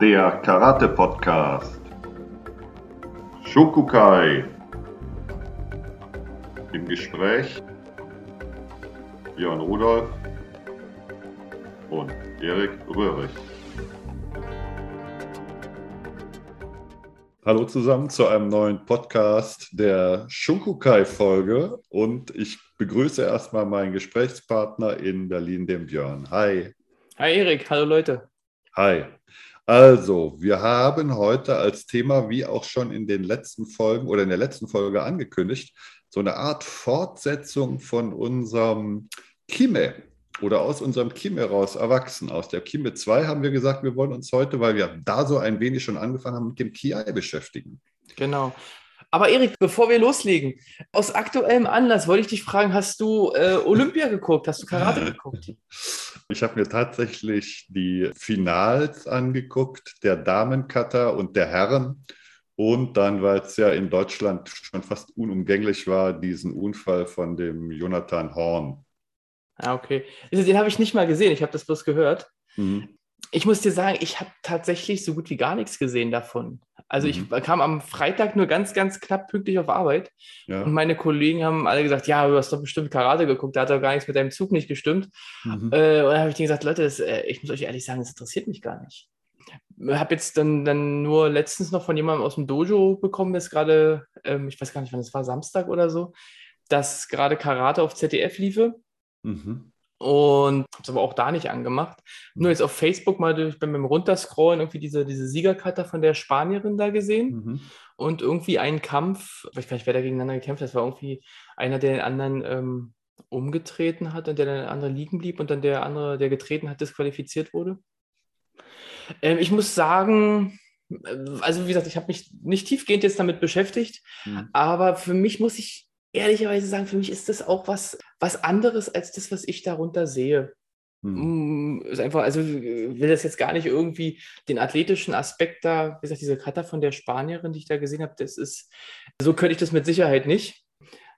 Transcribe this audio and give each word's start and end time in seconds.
der 0.00 0.30
Karate-Podcast. 0.42 1.80
Shokukai. 3.44 4.44
Im 6.72 6.86
Gespräch 6.86 7.62
Björn 9.36 9.60
Rudolf 9.60 10.08
und 11.90 12.10
Erik 12.42 12.72
Röhrig. 12.88 13.30
Hallo 17.46 17.64
zusammen 17.64 18.10
zu 18.10 18.26
einem 18.26 18.48
neuen 18.48 18.84
Podcast 18.86 19.68
der 19.72 20.26
Shunkukai-Folge 20.28 21.78
und 21.90 22.34
ich 22.34 22.58
begrüße 22.78 23.22
erstmal 23.22 23.66
meinen 23.66 23.92
Gesprächspartner 23.92 24.96
in 24.96 25.28
Berlin, 25.28 25.66
den 25.66 25.86
Björn. 25.86 26.28
Hi. 26.30 26.74
Hi 27.18 27.32
Erik, 27.32 27.70
hallo 27.70 27.84
Leute. 27.84 28.28
Hi. 28.74 29.04
Also, 29.66 30.34
wir 30.38 30.60
haben 30.60 31.16
heute 31.16 31.56
als 31.56 31.86
Thema, 31.86 32.28
wie 32.28 32.44
auch 32.44 32.64
schon 32.64 32.92
in 32.92 33.06
den 33.06 33.24
letzten 33.24 33.66
Folgen 33.66 34.08
oder 34.08 34.22
in 34.22 34.28
der 34.28 34.38
letzten 34.38 34.68
Folge 34.68 35.02
angekündigt, 35.02 35.74
so 36.10 36.20
eine 36.20 36.36
Art 36.36 36.62
Fortsetzung 36.64 37.80
von 37.80 38.12
unserem 38.12 39.08
Kime 39.48 39.94
oder 40.42 40.60
aus 40.60 40.82
unserem 40.82 41.14
Kime 41.14 41.44
raus 41.44 41.76
erwachsen. 41.76 42.30
Aus 42.30 42.48
der 42.48 42.60
Kime 42.60 42.92
2 42.92 43.26
haben 43.26 43.42
wir 43.42 43.50
gesagt, 43.50 43.82
wir 43.82 43.96
wollen 43.96 44.12
uns 44.12 44.30
heute, 44.32 44.60
weil 44.60 44.76
wir 44.76 45.00
da 45.02 45.26
so 45.26 45.38
ein 45.38 45.60
wenig 45.60 45.82
schon 45.82 45.96
angefangen 45.96 46.36
haben, 46.36 46.48
mit 46.48 46.58
dem 46.58 46.72
KI 46.72 47.12
beschäftigen. 47.12 47.80
Genau. 48.16 48.52
Aber 49.14 49.28
Erik, 49.28 49.60
bevor 49.60 49.88
wir 49.88 50.00
loslegen, 50.00 50.58
aus 50.90 51.14
aktuellem 51.14 51.66
Anlass 51.66 52.08
wollte 52.08 52.22
ich 52.22 52.26
dich 52.26 52.42
fragen, 52.42 52.74
hast 52.74 53.00
du 53.00 53.30
äh, 53.36 53.58
Olympia 53.64 54.08
geguckt? 54.08 54.48
Hast 54.48 54.60
du 54.60 54.66
Karate 54.66 55.04
geguckt? 55.04 55.54
Ich 56.28 56.42
habe 56.42 56.58
mir 56.58 56.68
tatsächlich 56.68 57.68
die 57.68 58.10
Finals 58.16 59.06
angeguckt, 59.06 60.02
der 60.02 60.16
Damencutter 60.16 61.16
und 61.16 61.36
der 61.36 61.46
Herren. 61.46 62.04
Und 62.56 62.96
dann, 62.96 63.22
weil 63.22 63.38
es 63.38 63.56
ja 63.56 63.68
in 63.68 63.88
Deutschland 63.88 64.48
schon 64.48 64.82
fast 64.82 65.16
unumgänglich 65.16 65.86
war, 65.86 66.12
diesen 66.12 66.52
Unfall 66.52 67.06
von 67.06 67.36
dem 67.36 67.70
Jonathan 67.70 68.34
Horn. 68.34 68.84
Ah, 69.54 69.74
okay. 69.74 70.04
Den 70.32 70.58
habe 70.58 70.66
ich 70.66 70.80
nicht 70.80 70.94
mal 70.94 71.06
gesehen, 71.06 71.30
ich 71.30 71.42
habe 71.42 71.52
das 71.52 71.64
bloß 71.64 71.84
gehört. 71.84 72.28
Mhm. 72.56 72.98
Ich 73.30 73.46
muss 73.46 73.60
dir 73.60 73.70
sagen, 73.70 73.96
ich 74.00 74.18
habe 74.18 74.32
tatsächlich 74.42 75.04
so 75.04 75.14
gut 75.14 75.30
wie 75.30 75.36
gar 75.36 75.54
nichts 75.54 75.78
gesehen 75.78 76.10
davon. 76.10 76.60
Also 76.88 77.08
ich 77.08 77.30
mhm. 77.30 77.42
kam 77.42 77.60
am 77.60 77.80
Freitag 77.80 78.36
nur 78.36 78.46
ganz, 78.46 78.74
ganz 78.74 79.00
knapp 79.00 79.28
pünktlich 79.28 79.58
auf 79.58 79.68
Arbeit. 79.68 80.10
Ja. 80.46 80.62
Und 80.62 80.72
meine 80.72 80.96
Kollegen 80.96 81.42
haben 81.42 81.66
alle 81.66 81.82
gesagt, 81.82 82.06
ja, 82.06 82.26
du 82.28 82.36
hast 82.36 82.52
doch 82.52 82.60
bestimmt 82.60 82.90
Karate 82.90 83.26
geguckt, 83.26 83.56
da 83.56 83.62
hat 83.62 83.70
doch 83.70 83.80
gar 83.80 83.94
nichts 83.94 84.06
mit 84.06 84.16
deinem 84.16 84.30
Zug 84.30 84.52
nicht 84.52 84.68
gestimmt. 84.68 85.08
Mhm. 85.44 85.70
Äh, 85.72 86.02
und 86.02 86.10
dann 86.10 86.20
habe 86.20 86.30
ich 86.30 86.36
denen 86.36 86.46
gesagt, 86.46 86.64
Leute, 86.64 86.82
das, 86.82 87.00
äh, 87.00 87.22
ich 87.22 87.42
muss 87.42 87.50
euch 87.50 87.62
ehrlich 87.62 87.84
sagen, 87.84 88.00
das 88.00 88.10
interessiert 88.10 88.46
mich 88.46 88.60
gar 88.60 88.80
nicht. 88.82 89.08
Ich 89.76 89.94
habe 89.94 90.14
jetzt 90.14 90.36
dann, 90.36 90.64
dann 90.64 91.02
nur 91.02 91.28
letztens 91.28 91.72
noch 91.72 91.84
von 91.84 91.96
jemandem 91.96 92.24
aus 92.24 92.36
dem 92.36 92.46
Dojo 92.46 92.96
bekommen, 92.96 93.32
das 93.32 93.50
gerade, 93.50 94.06
ähm, 94.24 94.48
ich 94.48 94.60
weiß 94.60 94.72
gar 94.72 94.80
nicht, 94.80 94.92
wann 94.92 95.00
es 95.00 95.12
war, 95.12 95.24
Samstag 95.24 95.68
oder 95.68 95.90
so, 95.90 96.12
dass 96.68 97.08
gerade 97.08 97.36
Karate 97.36 97.82
auf 97.82 97.94
ZDF 97.94 98.38
liefe. 98.38 98.74
Mhm. 99.22 99.72
Und 99.98 100.66
habe 100.72 100.82
es 100.82 100.90
aber 100.90 101.00
auch 101.00 101.14
da 101.14 101.30
nicht 101.30 101.50
angemacht. 101.50 101.98
Nur 102.34 102.50
jetzt 102.50 102.62
auf 102.62 102.72
Facebook 102.72 103.20
mal 103.20 103.34
durch, 103.34 103.58
beim 103.58 103.84
Runterscrollen 103.84 104.60
irgendwie 104.60 104.80
diese, 104.80 105.04
diese 105.06 105.26
Siegerkarte 105.26 105.84
von 105.84 106.02
der 106.02 106.14
Spanierin 106.14 106.76
da 106.76 106.90
gesehen. 106.90 107.30
Mhm. 107.30 107.60
Und 107.96 108.20
irgendwie 108.20 108.58
einen 108.58 108.82
Kampf, 108.82 109.44
ich 109.52 109.56
weiß 109.56 109.68
gar 109.68 109.76
nicht, 109.76 109.86
wer 109.86 109.94
da 109.94 110.00
gegeneinander 110.00 110.34
gekämpft 110.34 110.62
hat, 110.62 110.68
das 110.68 110.74
war 110.74 110.84
irgendwie 110.84 111.22
einer, 111.56 111.78
der 111.78 111.92
den 111.92 112.00
anderen 112.00 112.44
ähm, 112.44 112.94
umgetreten 113.28 114.12
hat 114.12 114.28
und 114.28 114.38
der 114.38 114.46
dann 114.46 114.56
der 114.56 114.70
andere 114.70 114.90
liegen 114.90 115.18
blieb 115.18 115.40
und 115.40 115.50
dann 115.50 115.62
der 115.62 115.84
andere, 115.84 116.18
der 116.18 116.28
getreten 116.28 116.68
hat, 116.68 116.80
disqualifiziert 116.80 117.54
wurde. 117.54 117.78
Ähm, 119.22 119.38
ich 119.38 119.50
muss 119.50 119.74
sagen, 119.74 120.58
äh, 120.90 121.16
also 121.40 121.64
wie 121.64 121.68
gesagt, 121.68 121.86
ich 121.86 121.96
habe 121.96 122.06
mich 122.08 122.32
nicht 122.42 122.66
tiefgehend 122.66 123.02
jetzt 123.02 123.18
damit 123.18 123.40
beschäftigt, 123.40 124.02
mhm. 124.24 124.48
aber 124.52 124.96
für 124.96 125.14
mich 125.14 125.40
muss 125.40 125.58
ich 125.58 125.88
ehrlicherweise 126.14 126.66
sagen, 126.66 126.86
für 126.86 126.96
mich 126.96 127.10
ist 127.10 127.28
das 127.28 127.46
auch 127.46 127.68
was, 127.68 127.98
was 128.20 128.42
anderes 128.42 128.88
als 128.88 129.12
das, 129.12 129.30
was 129.30 129.46
ich 129.46 129.62
darunter 129.62 130.06
sehe. 130.06 130.54
Hm. 131.02 131.78
Mm, 131.78 131.82
ist 131.82 132.00
einfach, 132.00 132.22
also 132.22 132.40
will 132.40 133.08
das 133.08 133.24
jetzt 133.24 133.36
gar 133.36 133.52
nicht 133.52 133.66
irgendwie 133.66 134.22
den 134.48 134.58
athletischen 134.58 135.12
Aspekt 135.12 135.64
da, 135.64 135.98
wie 135.98 136.02
gesagt, 136.02 136.20
diese 136.20 136.38
Kata 136.38 136.62
von 136.62 136.80
der 136.80 136.92
Spanierin, 136.92 137.52
die 137.52 137.58
ich 137.58 137.66
da 137.66 137.76
gesehen 137.76 138.02
habe, 138.02 138.14
das 138.16 138.38
ist, 138.38 138.72
so 139.20 139.34
könnte 139.34 139.52
ich 139.52 139.58
das 139.58 139.72
mit 139.72 139.84
Sicherheit 139.84 140.26
nicht. 140.26 140.64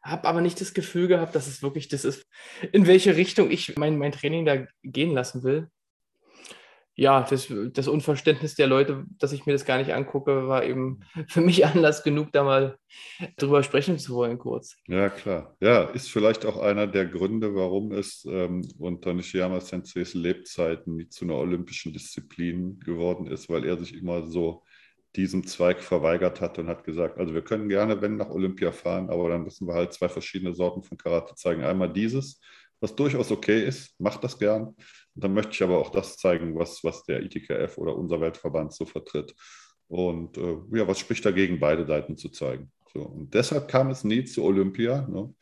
Habe 0.03 0.29
aber 0.29 0.41
nicht 0.41 0.61
das 0.61 0.73
Gefühl 0.73 1.09
gehabt, 1.09 1.35
dass 1.35 1.47
es 1.47 1.63
wirklich 1.63 1.89
das 1.89 2.05
ist, 2.05 2.25
in 2.73 2.87
welche 2.87 3.17
Richtung 3.17 3.51
ich 3.51 3.77
mein, 3.77 3.99
mein 3.99 4.13
Training 4.13 4.45
da 4.45 4.67
gehen 4.83 5.13
lassen 5.13 5.43
will 5.43 5.69
ja, 6.99 7.23
das, 7.29 7.53
das 7.73 7.89
Unverständnis 7.89 8.55
der 8.55 8.67
Leute, 8.67 9.05
dass 9.19 9.33
ich 9.33 9.45
mir 9.45 9.53
das 9.53 9.67
gar 9.67 9.77
nicht 9.77 9.93
angucke, 9.93 10.49
war 10.49 10.65
eben 10.65 11.01
für 11.29 11.43
mich 11.43 11.67
Anlass 11.67 12.03
genug, 12.03 12.33
da 12.33 12.43
mal 12.43 12.79
drüber 13.37 13.63
sprechen 13.63 13.99
zu 13.99 14.15
wollen, 14.15 14.39
kurz. 14.39 14.77
Ja, 14.89 15.11
klar. 15.11 15.55
Ja, 15.61 15.85
ist 15.85 16.11
vielleicht 16.11 16.47
auch 16.47 16.57
einer 16.57 16.87
der 16.87 17.05
Gründe, 17.05 17.55
warum 17.55 17.93
es 17.93 18.27
ähm, 18.29 18.67
unter 18.79 19.13
Nishiyama 19.13 19.61
Senseis 19.61 20.15
Lebzeiten 20.15 20.97
nie 20.97 21.09
zu 21.09 21.27
einer 21.27 21.37
olympischen 21.37 21.93
Disziplin 21.93 22.81
geworden 22.81 23.27
ist, 23.27 23.51
weil 23.51 23.67
er 23.67 23.77
sich 23.77 23.95
immer 23.95 24.27
so 24.27 24.65
diesem 25.17 25.47
Zweig 25.47 25.83
verweigert 25.83 26.41
hat 26.41 26.59
und 26.59 26.69
hat 26.69 26.85
gesagt, 26.85 27.19
also 27.19 27.35
wir 27.35 27.43
können 27.43 27.69
gerne, 27.69 28.01
wenn, 28.01 28.17
nach 28.17 28.31
Olympia 28.31 28.73
fahren, 28.73 29.11
aber 29.11 29.29
dann 29.29 29.45
müssen 29.45 29.67
wir 29.67 29.75
halt 29.75 29.93
zwei 29.93 30.09
verschiedene 30.09 30.55
Sorten 30.55 30.83
von 30.83 30.97
Karate 30.97 31.35
zeigen. 31.35 31.63
Einmal 31.63 31.93
dieses, 31.93 32.41
was 32.81 32.95
durchaus 32.95 33.31
okay 33.31 33.67
ist, 33.67 33.99
macht 34.01 34.25
das 34.25 34.39
gern. 34.39 34.75
Und 35.17 35.25
dann 35.25 35.35
möchte 35.35 35.53
ich 35.53 35.63
aber 35.63 35.79
auch 35.79 35.91
das 35.91 36.19
zeigen, 36.19 36.57
was, 36.59 36.85
was 36.85 37.03
der 37.05 37.23
ITKF 37.23 37.79
oder 37.79 37.97
unser 37.97 38.21
Weltverband 38.21 38.75
so 38.75 38.85
vertritt. 38.85 39.35
Und 39.89 40.37
äh, 40.37 40.59
ja, 40.75 40.87
was 40.87 40.99
spricht 40.99 41.25
dagegen, 41.25 41.59
beide 41.59 41.87
Seiten 41.87 42.19
zu 42.19 42.29
zeigen? 42.29 42.71
So, 42.93 43.01
und 43.01 43.33
deshalb 43.33 43.69
kam 43.69 43.89
es 43.89 44.05
nie 44.05 44.25
zu 44.25 44.45
Olympia. 44.45 45.09
Ne? 45.09 45.35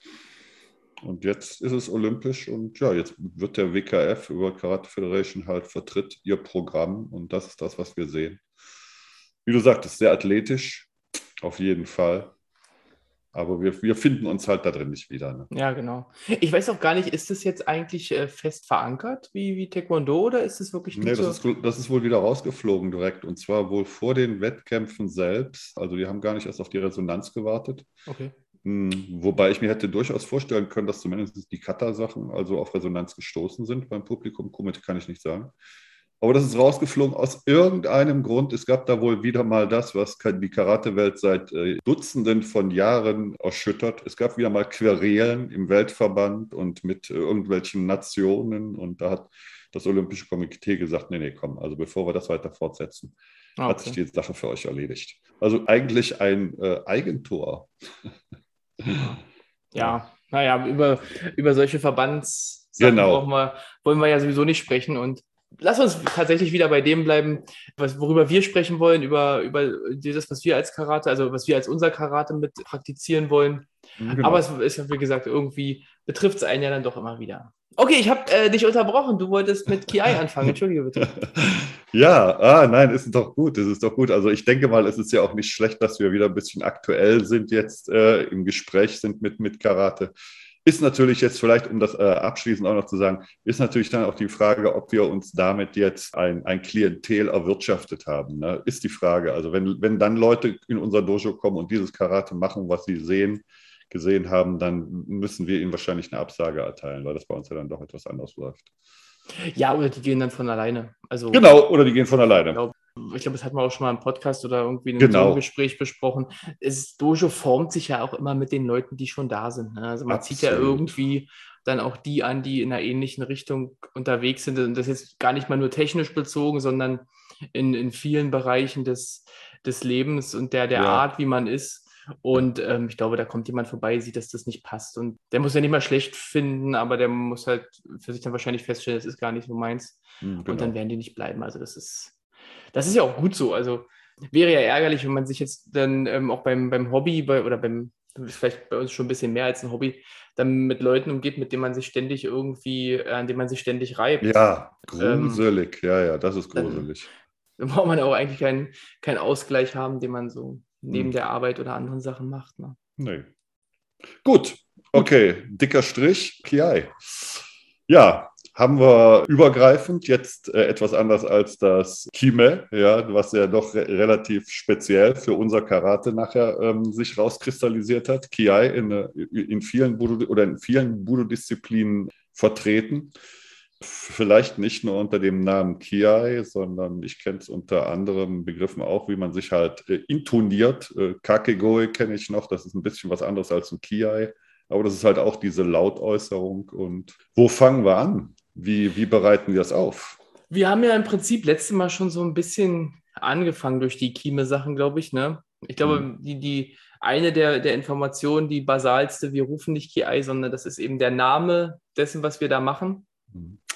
Und 1.03 1.25
jetzt 1.25 1.61
ist 1.61 1.73
es 1.73 1.91
olympisch 1.91 2.49
und 2.49 2.79
ja, 2.79 2.93
jetzt 2.95 3.15
wird 3.19 3.57
der 3.57 3.75
WKF 3.75 4.31
über 4.31 4.57
Karate 4.57 4.89
Federation 4.89 5.47
halt 5.47 5.67
vertritt 5.67 6.19
ihr 6.23 6.37
Programm 6.37 7.07
und 7.13 7.33
das 7.33 7.49
ist 7.49 7.61
das, 7.61 7.77
was 7.77 7.97
wir 7.97 8.09
sehen. 8.09 8.39
Wie 9.45 9.53
du 9.53 9.61
sagtest, 9.61 9.99
sehr 9.99 10.13
athletisch, 10.13 10.89
auf 11.43 11.59
jeden 11.59 11.85
Fall. 11.85 12.34
Aber 13.35 13.61
wir, 13.61 13.83
wir 13.83 13.97
finden 13.97 14.27
uns 14.27 14.47
halt 14.47 14.65
da 14.65 14.71
drin 14.71 14.91
nicht 14.91 15.11
wieder. 15.11 15.35
Ne? 15.35 15.47
Ja, 15.51 15.73
genau. 15.73 16.09
Ich 16.41 16.53
weiß 16.53 16.71
auch 16.71 16.79
gar 16.79 16.95
nicht, 16.95 17.09
ist 17.09 17.31
das 17.31 17.43
jetzt 17.43 17.67
eigentlich 17.67 18.13
äh, 18.13 18.29
fest 18.29 18.67
verankert 18.69 19.29
wie, 19.33 19.57
wie 19.57 19.69
Taekwondo 19.69 20.21
oder 20.21 20.45
ist 20.45 20.61
es 20.61 20.73
wirklich 20.73 20.97
nicht 20.97 21.05
nee, 21.05 21.17
das 21.17 21.39
so? 21.39 21.51
Ist, 21.51 21.59
das 21.65 21.79
ist 21.81 21.91
wohl 21.91 22.05
wieder 22.05 22.19
rausgeflogen 22.19 22.93
direkt 22.93 23.25
und 23.25 23.37
zwar 23.37 23.71
wohl 23.71 23.85
vor 23.85 24.15
den 24.15 24.41
Wettkämpfen 24.41 25.09
selbst. 25.09 25.77
Also 25.77 25.97
die 25.97 26.07
haben 26.07 26.21
gar 26.21 26.35
nicht 26.35 26.47
erst 26.47 26.61
auf 26.61 26.69
die 26.69 26.79
Resonanz 26.79 27.33
gewartet. 27.33 27.85
Okay. 28.07 28.31
Hm, 28.63 28.91
wobei 29.21 29.51
ich 29.51 29.61
mir 29.61 29.69
hätte 29.69 29.89
durchaus 29.89 30.25
vorstellen 30.25 30.69
können, 30.69 30.87
dass 30.87 31.01
zumindest 31.01 31.51
die 31.51 31.59
Kata-Sachen 31.59 32.31
also 32.31 32.61
auf 32.61 32.73
Resonanz 32.73 33.17
gestoßen 33.17 33.67
sind 33.67 33.89
beim 33.89 34.05
Publikum. 34.05 34.53
Kumite 34.53 34.81
kann 34.81 34.97
ich 34.97 35.09
nicht 35.09 35.21
sagen. 35.21 35.51
Aber 36.25 36.33
das 36.33 36.45
ist 36.45 36.57
rausgeflogen 36.57 37.15
aus 37.15 37.43
irgendeinem 37.45 38.23
Grund. 38.23 38.55
Es 38.55 38.65
gab 38.65 38.87
da 38.87 38.99
wohl 38.99 39.23
wieder 39.23 39.45
mal 39.45 39.69
das, 39.69 39.95
was 39.95 40.17
die 40.17 40.49
Karate-Welt 40.49 41.19
seit 41.19 41.53
äh, 41.53 41.77
Dutzenden 41.85 42.43
von 42.43 42.71
Jahren 42.71 43.37
erschüttert. 43.41 44.01
Es 44.07 44.17
gab 44.17 44.39
wieder 44.39 44.49
mal 44.49 44.65
Querelen 44.65 45.51
im 45.51 45.69
Weltverband 45.69 46.55
und 46.55 46.83
mit 46.83 47.11
äh, 47.11 47.13
irgendwelchen 47.13 47.85
Nationen. 47.85 48.75
Und 48.75 49.03
da 49.03 49.11
hat 49.11 49.29
das 49.71 49.87
Olympische 49.87 50.27
Komitee 50.27 50.79
gesagt, 50.79 51.11
nee, 51.11 51.19
nee, 51.19 51.33
komm, 51.33 51.59
also 51.59 51.77
bevor 51.77 52.07
wir 52.07 52.15
das 52.15 52.31
weiter 52.31 52.51
fortsetzen, 52.51 53.15
okay. 53.59 53.69
hat 53.69 53.81
sich 53.81 53.93
die 53.93 54.07
Sache 54.07 54.33
für 54.33 54.49
euch 54.49 54.65
erledigt. 54.65 55.21
Also 55.41 55.67
eigentlich 55.67 56.23
ein 56.23 56.59
äh, 56.59 56.81
Eigentor. 56.87 57.69
ja, 59.75 60.11
naja, 60.31 60.67
über, 60.67 61.01
über 61.37 61.53
solche 61.53 61.79
Verbands 61.79 62.71
genau. 62.79 63.27
wir, 63.27 63.53
wollen 63.83 63.99
wir 63.99 64.09
ja 64.09 64.21
sowieso 64.21 64.47
nicht 64.47 64.57
sprechen. 64.57 64.97
Und 64.97 65.23
lass 65.59 65.81
uns 65.81 65.99
tatsächlich 66.03 66.53
wieder 66.53 66.69
bei 66.69 66.81
dem 66.81 67.05
bleiben, 67.05 67.43
was, 67.77 67.99
worüber 67.99 68.31
wir 68.31 68.43
sprechen 68.43 68.79
wollen, 68.79 69.03
über, 69.03 69.41
über 69.41 69.73
das, 69.93 70.31
was 70.31 70.45
wir 70.45 70.57
als 70.57 70.75
Karate, 70.75 71.11
also 71.11 71.33
was 71.33 71.49
wir 71.49 71.57
als 71.57 71.69
unser 71.69 71.91
Karate 71.91 72.35
mit 72.35 72.55
praktizieren 72.65 73.31
wollen. 73.31 73.67
Genau. 73.99 74.27
Aber 74.27 74.39
es 74.39 74.49
ist 74.51 74.77
ja, 74.79 74.89
wie 74.89 74.99
gesagt, 74.99 75.27
irgendwie 75.27 75.87
betrifft 76.07 76.39
es 76.39 76.45
einen 76.45 76.63
ja 76.63 76.71
dann 76.71 76.83
doch 76.83 76.97
immer 76.97 77.19
wieder. 77.19 77.53
Okay, 77.77 77.97
ich 77.99 78.09
habe 78.09 78.31
äh, 78.31 78.51
dich 78.51 78.65
unterbrochen. 78.67 79.19
Du 79.19 79.29
wolltest 79.29 79.69
mit 79.69 79.87
KI 79.87 80.01
anfangen. 80.01 80.51
Entschuldige 80.51 80.83
bitte. 80.83 81.09
ja, 81.95 82.39
ah, 82.41 82.67
nein, 82.67 82.91
ist 82.91 83.15
doch 83.15 83.35
gut. 83.35 83.57
Ist 83.57 83.83
doch 83.83 83.95
gut. 83.95 84.11
Also 84.11 84.29
ich 84.29 84.45
denke 84.45 84.67
mal, 84.69 84.87
es 84.87 84.99
ist 84.99 85.13
ja 85.13 85.23
auch 85.23 85.35
nicht 85.35 85.51
schlecht, 85.53 85.81
dass 85.81 86.01
wir 86.01 86.13
wieder 86.13 86.27
ein 86.27 86.35
bisschen 86.35 86.63
aktuell 86.63 87.25
sind 87.25 87.51
jetzt 87.53 87.89
äh, 87.89 88.25
im 88.25 88.45
Gespräch 88.45 89.01
sind 89.01 89.23
mit, 89.23 89.39
mit 89.39 89.61
Karate. 89.61 90.13
Ist 90.67 90.81
natürlich 90.81 91.21
jetzt 91.21 91.39
vielleicht, 91.39 91.69
um 91.71 91.79
das 91.79 91.95
äh, 91.95 92.03
abschließend 92.03 92.67
auch 92.67 92.75
noch 92.75 92.87
zu 92.87 92.97
sagen, 92.97 93.25
ist 93.45 93.61
natürlich 93.61 93.91
dann 93.91 94.05
auch 94.05 94.15
die 94.15 94.29
Frage, 94.29 94.75
ob 94.75 94.91
wir 94.93 95.05
uns 95.05 95.31
damit 95.33 95.77
jetzt 95.77 96.17
ein, 96.17 96.45
ein 96.47 96.63
Klientel 96.63 97.29
erwirtschaftet 97.29 98.07
haben. 98.07 98.39
Ne? 98.39 98.63
Ist 98.65 98.83
die 98.83 98.89
Frage. 98.89 99.33
Also 99.33 99.53
wenn, 99.53 99.81
wenn 99.81 99.99
dann 99.99 100.17
Leute 100.17 100.59
in 100.67 100.79
unser 100.79 101.03
Dojo 101.03 101.37
kommen 101.37 101.59
und 101.59 101.71
dieses 101.71 101.93
Karate 101.93 102.35
machen, 102.35 102.69
was 102.69 102.87
sie 102.87 102.97
sehen, 102.97 103.45
gesehen 103.91 104.31
haben, 104.31 104.59
dann 104.59 105.05
müssen 105.07 105.47
wir 105.47 105.61
ihnen 105.61 105.71
wahrscheinlich 105.71 106.13
eine 106.13 106.21
Absage 106.21 106.63
erteilen, 106.63 107.05
weil 107.05 107.15
das 107.15 107.27
bei 107.27 107.35
uns 107.37 107.49
ja 107.51 107.57
dann 107.57 107.69
doch 107.69 107.83
etwas 107.83 108.07
anders 108.07 108.35
läuft. 108.37 108.65
Ja, 109.55 109.75
oder 109.75 109.89
die 109.89 110.01
gehen 110.01 110.21
dann 110.21 110.31
von 110.31 110.49
alleine. 110.49 110.95
Also, 111.09 111.31
genau, 111.31 111.69
oder 111.69 111.85
die 111.85 111.93
gehen 111.93 112.07
von 112.07 112.21
alleine. 112.21 112.51
Ich 112.51 112.55
glaube, 112.55 112.75
glaub, 112.95 113.33
das 113.33 113.45
hatten 113.45 113.57
wir 113.57 113.63
auch 113.63 113.71
schon 113.71 113.85
mal 113.87 113.91
im 113.91 114.01
Podcast 114.01 114.45
oder 114.45 114.63
irgendwie 114.63 114.91
in 114.91 114.97
einem 114.97 115.11
genau. 115.11 115.35
Gespräch 115.35 115.79
besprochen. 115.79 116.27
Es, 116.61 116.97
Dojo 116.97 117.29
formt 117.29 117.73
sich 117.73 117.89
ja 117.89 118.03
auch 118.03 118.15
immer 118.15 118.35
mit 118.35 118.53
den 118.53 118.67
Leuten, 118.67 118.97
die 118.97 119.07
schon 119.07 119.29
da 119.29 119.51
sind. 119.51 119.75
Ne? 119.75 119.89
Also 119.89 120.05
man 120.05 120.19
Absolut. 120.19 120.41
zieht 120.41 120.51
ja 120.51 120.57
irgendwie 120.57 121.29
dann 121.65 121.81
auch 121.81 121.97
die 121.97 122.23
an, 122.23 122.43
die 122.43 122.63
in 122.63 122.73
einer 122.73 122.83
ähnlichen 122.83 123.25
Richtung 123.25 123.77
unterwegs 123.95 124.45
sind. 124.45 124.59
Und 124.59 124.75
das 124.75 124.87
ist 124.87 125.19
gar 125.19 125.33
nicht 125.33 125.49
mal 125.49 125.57
nur 125.57 125.71
technisch 125.71 126.15
bezogen, 126.15 126.61
sondern 126.61 127.01
in, 127.53 127.75
in 127.75 127.91
vielen 127.91 128.31
Bereichen 128.31 128.85
des, 128.85 129.25
des 129.65 129.83
Lebens 129.83 130.35
und 130.35 130.53
der, 130.53 130.67
der 130.67 130.83
ja. 130.83 130.89
Art, 130.89 131.19
wie 131.19 131.27
man 131.27 131.47
ist. 131.47 131.84
Und 132.23 132.59
ähm, 132.59 132.89
ich 132.89 132.97
glaube, 132.97 133.17
da 133.17 133.25
kommt 133.25 133.49
jemand 133.49 133.69
vorbei, 133.69 133.99
sieht, 133.99 134.17
dass 134.17 134.29
das 134.29 134.47
nicht 134.47 134.65
passt. 134.65 134.99
Und 134.99 135.19
der 135.33 135.41
muss 135.41 135.55
ja 135.55 135.61
nicht 135.61 135.71
mal 135.71 135.81
schlecht 135.81 136.17
finden, 136.17 136.75
aber 136.75 136.97
der 136.97 137.09
muss 137.09 137.47
halt 137.47 137.67
für 138.01 138.13
sich 138.13 138.23
dann 138.23 138.33
wahrscheinlich 138.33 138.63
feststellen, 138.63 138.99
das 138.99 139.07
ist 139.07 139.19
gar 139.19 139.33
nicht 139.33 139.47
so 139.47 139.55
meins. 139.55 140.01
Mhm, 140.21 140.45
genau. 140.45 140.51
Und 140.53 140.61
dann 140.61 140.75
werden 140.75 140.89
die 140.89 140.97
nicht 140.97 141.15
bleiben. 141.15 141.43
Also 141.43 141.59
das 141.59 141.77
ist, 141.77 142.13
das 142.73 142.87
ist 142.87 142.95
ja 142.95 143.03
auch 143.03 143.17
gut 143.17 143.35
so. 143.35 143.55
Also 143.55 143.87
wäre 144.31 144.53
ja 144.53 144.61
ärgerlich, 144.61 145.05
wenn 145.05 145.13
man 145.13 145.27
sich 145.27 145.39
jetzt 145.39 145.69
dann 145.75 146.07
ähm, 146.07 146.31
auch 146.31 146.43
beim, 146.45 146.71
beim 146.71 146.93
Hobby 146.93 147.23
bei, 147.23 147.43
oder 147.43 147.59
beim, 147.59 147.93
vielleicht 148.27 148.69
bei 148.69 148.77
uns 148.77 148.93
schon 148.93 149.07
ein 149.07 149.09
bisschen 149.09 149.33
mehr 149.33 149.47
als 149.47 149.63
ein 149.65 149.73
Hobby, 149.73 150.05
dann 150.37 150.67
mit 150.67 150.81
Leuten 150.81 151.11
umgeht, 151.11 151.39
mit 151.39 151.53
denen 151.53 151.63
man 151.63 151.75
sich 151.75 151.87
ständig 151.87 152.25
irgendwie, 152.25 152.93
äh, 152.93 153.11
an 153.11 153.27
denen 153.27 153.39
man 153.39 153.49
sich 153.49 153.61
ständig 153.61 153.99
reibt. 153.99 154.25
Ja, 154.25 154.77
ähm, 154.93 155.29
gruselig. 155.29 155.83
Ähm, 155.83 155.89
ja, 155.89 156.05
ja, 156.05 156.19
das 156.19 156.37
ist 156.37 156.51
gruselig. 156.51 157.09
Dann, 157.57 157.69
dann 157.69 157.75
braucht 157.75 157.87
man 157.87 158.01
auch 158.01 158.13
eigentlich 158.13 158.41
keinen, 158.41 158.73
keinen 159.01 159.19
Ausgleich 159.19 159.75
haben, 159.75 160.01
den 160.01 160.11
man 160.11 160.31
so 160.31 160.61
neben 160.85 161.09
hm. 161.09 161.13
der 161.13 161.31
Arbeit 161.31 161.61
oder 161.61 161.75
anderen 161.75 162.01
Sachen 162.01 162.29
macht. 162.29 162.59
Ne? 162.59 162.77
Nee. 162.97 163.25
Gut, 164.23 164.57
okay, 164.93 165.45
dicker 165.49 165.83
Strich, 165.83 166.43
KI. 166.45 166.85
Ja, 167.87 168.31
haben 168.55 168.79
wir 168.79 169.25
übergreifend 169.27 170.07
jetzt 170.07 170.55
äh, 170.55 170.67
etwas 170.67 170.95
anders 170.95 171.25
als 171.25 171.59
das 171.59 172.09
Kime, 172.13 172.69
ja, 172.71 173.13
was 173.13 173.33
ja 173.33 173.49
doch 173.49 173.75
re 173.75 173.89
relativ 173.89 174.49
speziell 174.49 175.17
für 175.17 175.33
unser 175.33 175.63
Karate 175.63 176.13
nachher 176.13 176.59
ähm, 176.61 176.93
sich 176.93 177.19
rauskristallisiert 177.19 178.09
hat. 178.09 178.31
Kiai 178.31 178.69
in, 178.69 178.91
äh, 178.93 179.09
in 179.33 179.61
vielen 179.61 179.99
Budo 179.99 180.25
oder 180.27 180.45
in 180.45 180.59
vielen 180.59 181.05
Budo-Disziplinen 181.05 182.09
vertreten. 182.33 183.11
Vielleicht 183.81 184.59
nicht 184.59 184.85
nur 184.85 184.99
unter 184.99 185.19
dem 185.19 185.41
Namen 185.41 185.79
Kiai, 185.79 186.43
sondern 186.45 187.03
ich 187.03 187.23
kenne 187.23 187.39
es 187.39 187.49
unter 187.49 187.89
anderen 187.89 188.45
Begriffen 188.45 188.83
auch, 188.83 189.09
wie 189.09 189.17
man 189.17 189.33
sich 189.33 189.53
halt 189.53 189.89
äh, 189.89 190.01
intoniert. 190.09 190.95
Äh, 190.97 191.15
Kakegoi 191.23 191.89
kenne 191.89 192.15
ich 192.15 192.31
noch, 192.31 192.47
das 192.47 192.65
ist 192.65 192.75
ein 192.75 192.83
bisschen 192.83 193.11
was 193.11 193.23
anderes 193.23 193.53
als 193.53 193.73
ein 193.73 193.81
Kiai. 193.81 194.33
Aber 194.69 194.83
das 194.85 194.95
ist 194.95 195.05
halt 195.05 195.19
auch 195.19 195.37
diese 195.37 195.63
Lautäußerung. 195.63 196.71
Und 196.71 197.15
wo 197.35 197.49
fangen 197.49 197.85
wir 197.85 197.97
an? 197.97 198.35
Wie, 198.55 198.97
wie 198.97 199.07
bereiten 199.07 199.53
wir 199.53 199.59
das 199.59 199.73
auf? 199.73 200.19
Wir 200.49 200.69
haben 200.69 200.85
ja 200.85 200.95
im 200.95 201.05
Prinzip 201.05 201.45
letztes 201.45 201.73
Mal 201.77 201.91
schon 201.91 202.11
so 202.11 202.23
ein 202.23 202.35
bisschen 202.35 203.03
angefangen 203.15 203.81
durch 203.81 203.99
die 203.99 204.15
Kime-Sachen, 204.15 204.77
glaube 204.77 205.01
ich. 205.01 205.13
Ne? 205.13 205.43
Ich 205.67 205.77
glaube, 205.77 206.01
mhm. 206.01 206.23
die, 206.23 206.41
die, 206.41 206.77
eine 207.01 207.33
der, 207.33 207.61
der 207.61 207.75
Informationen, 207.75 208.49
die 208.49 208.63
basalste, 208.63 209.33
wir 209.33 209.43
rufen 209.43 209.75
nicht 209.75 209.93
KI, 209.93 210.23
sondern 210.23 210.51
das 210.51 210.65
ist 210.65 210.79
eben 210.79 210.99
der 210.99 211.11
Name 211.11 211.81
dessen, 211.97 212.23
was 212.23 212.41
wir 212.41 212.49
da 212.49 212.61
machen. 212.61 213.07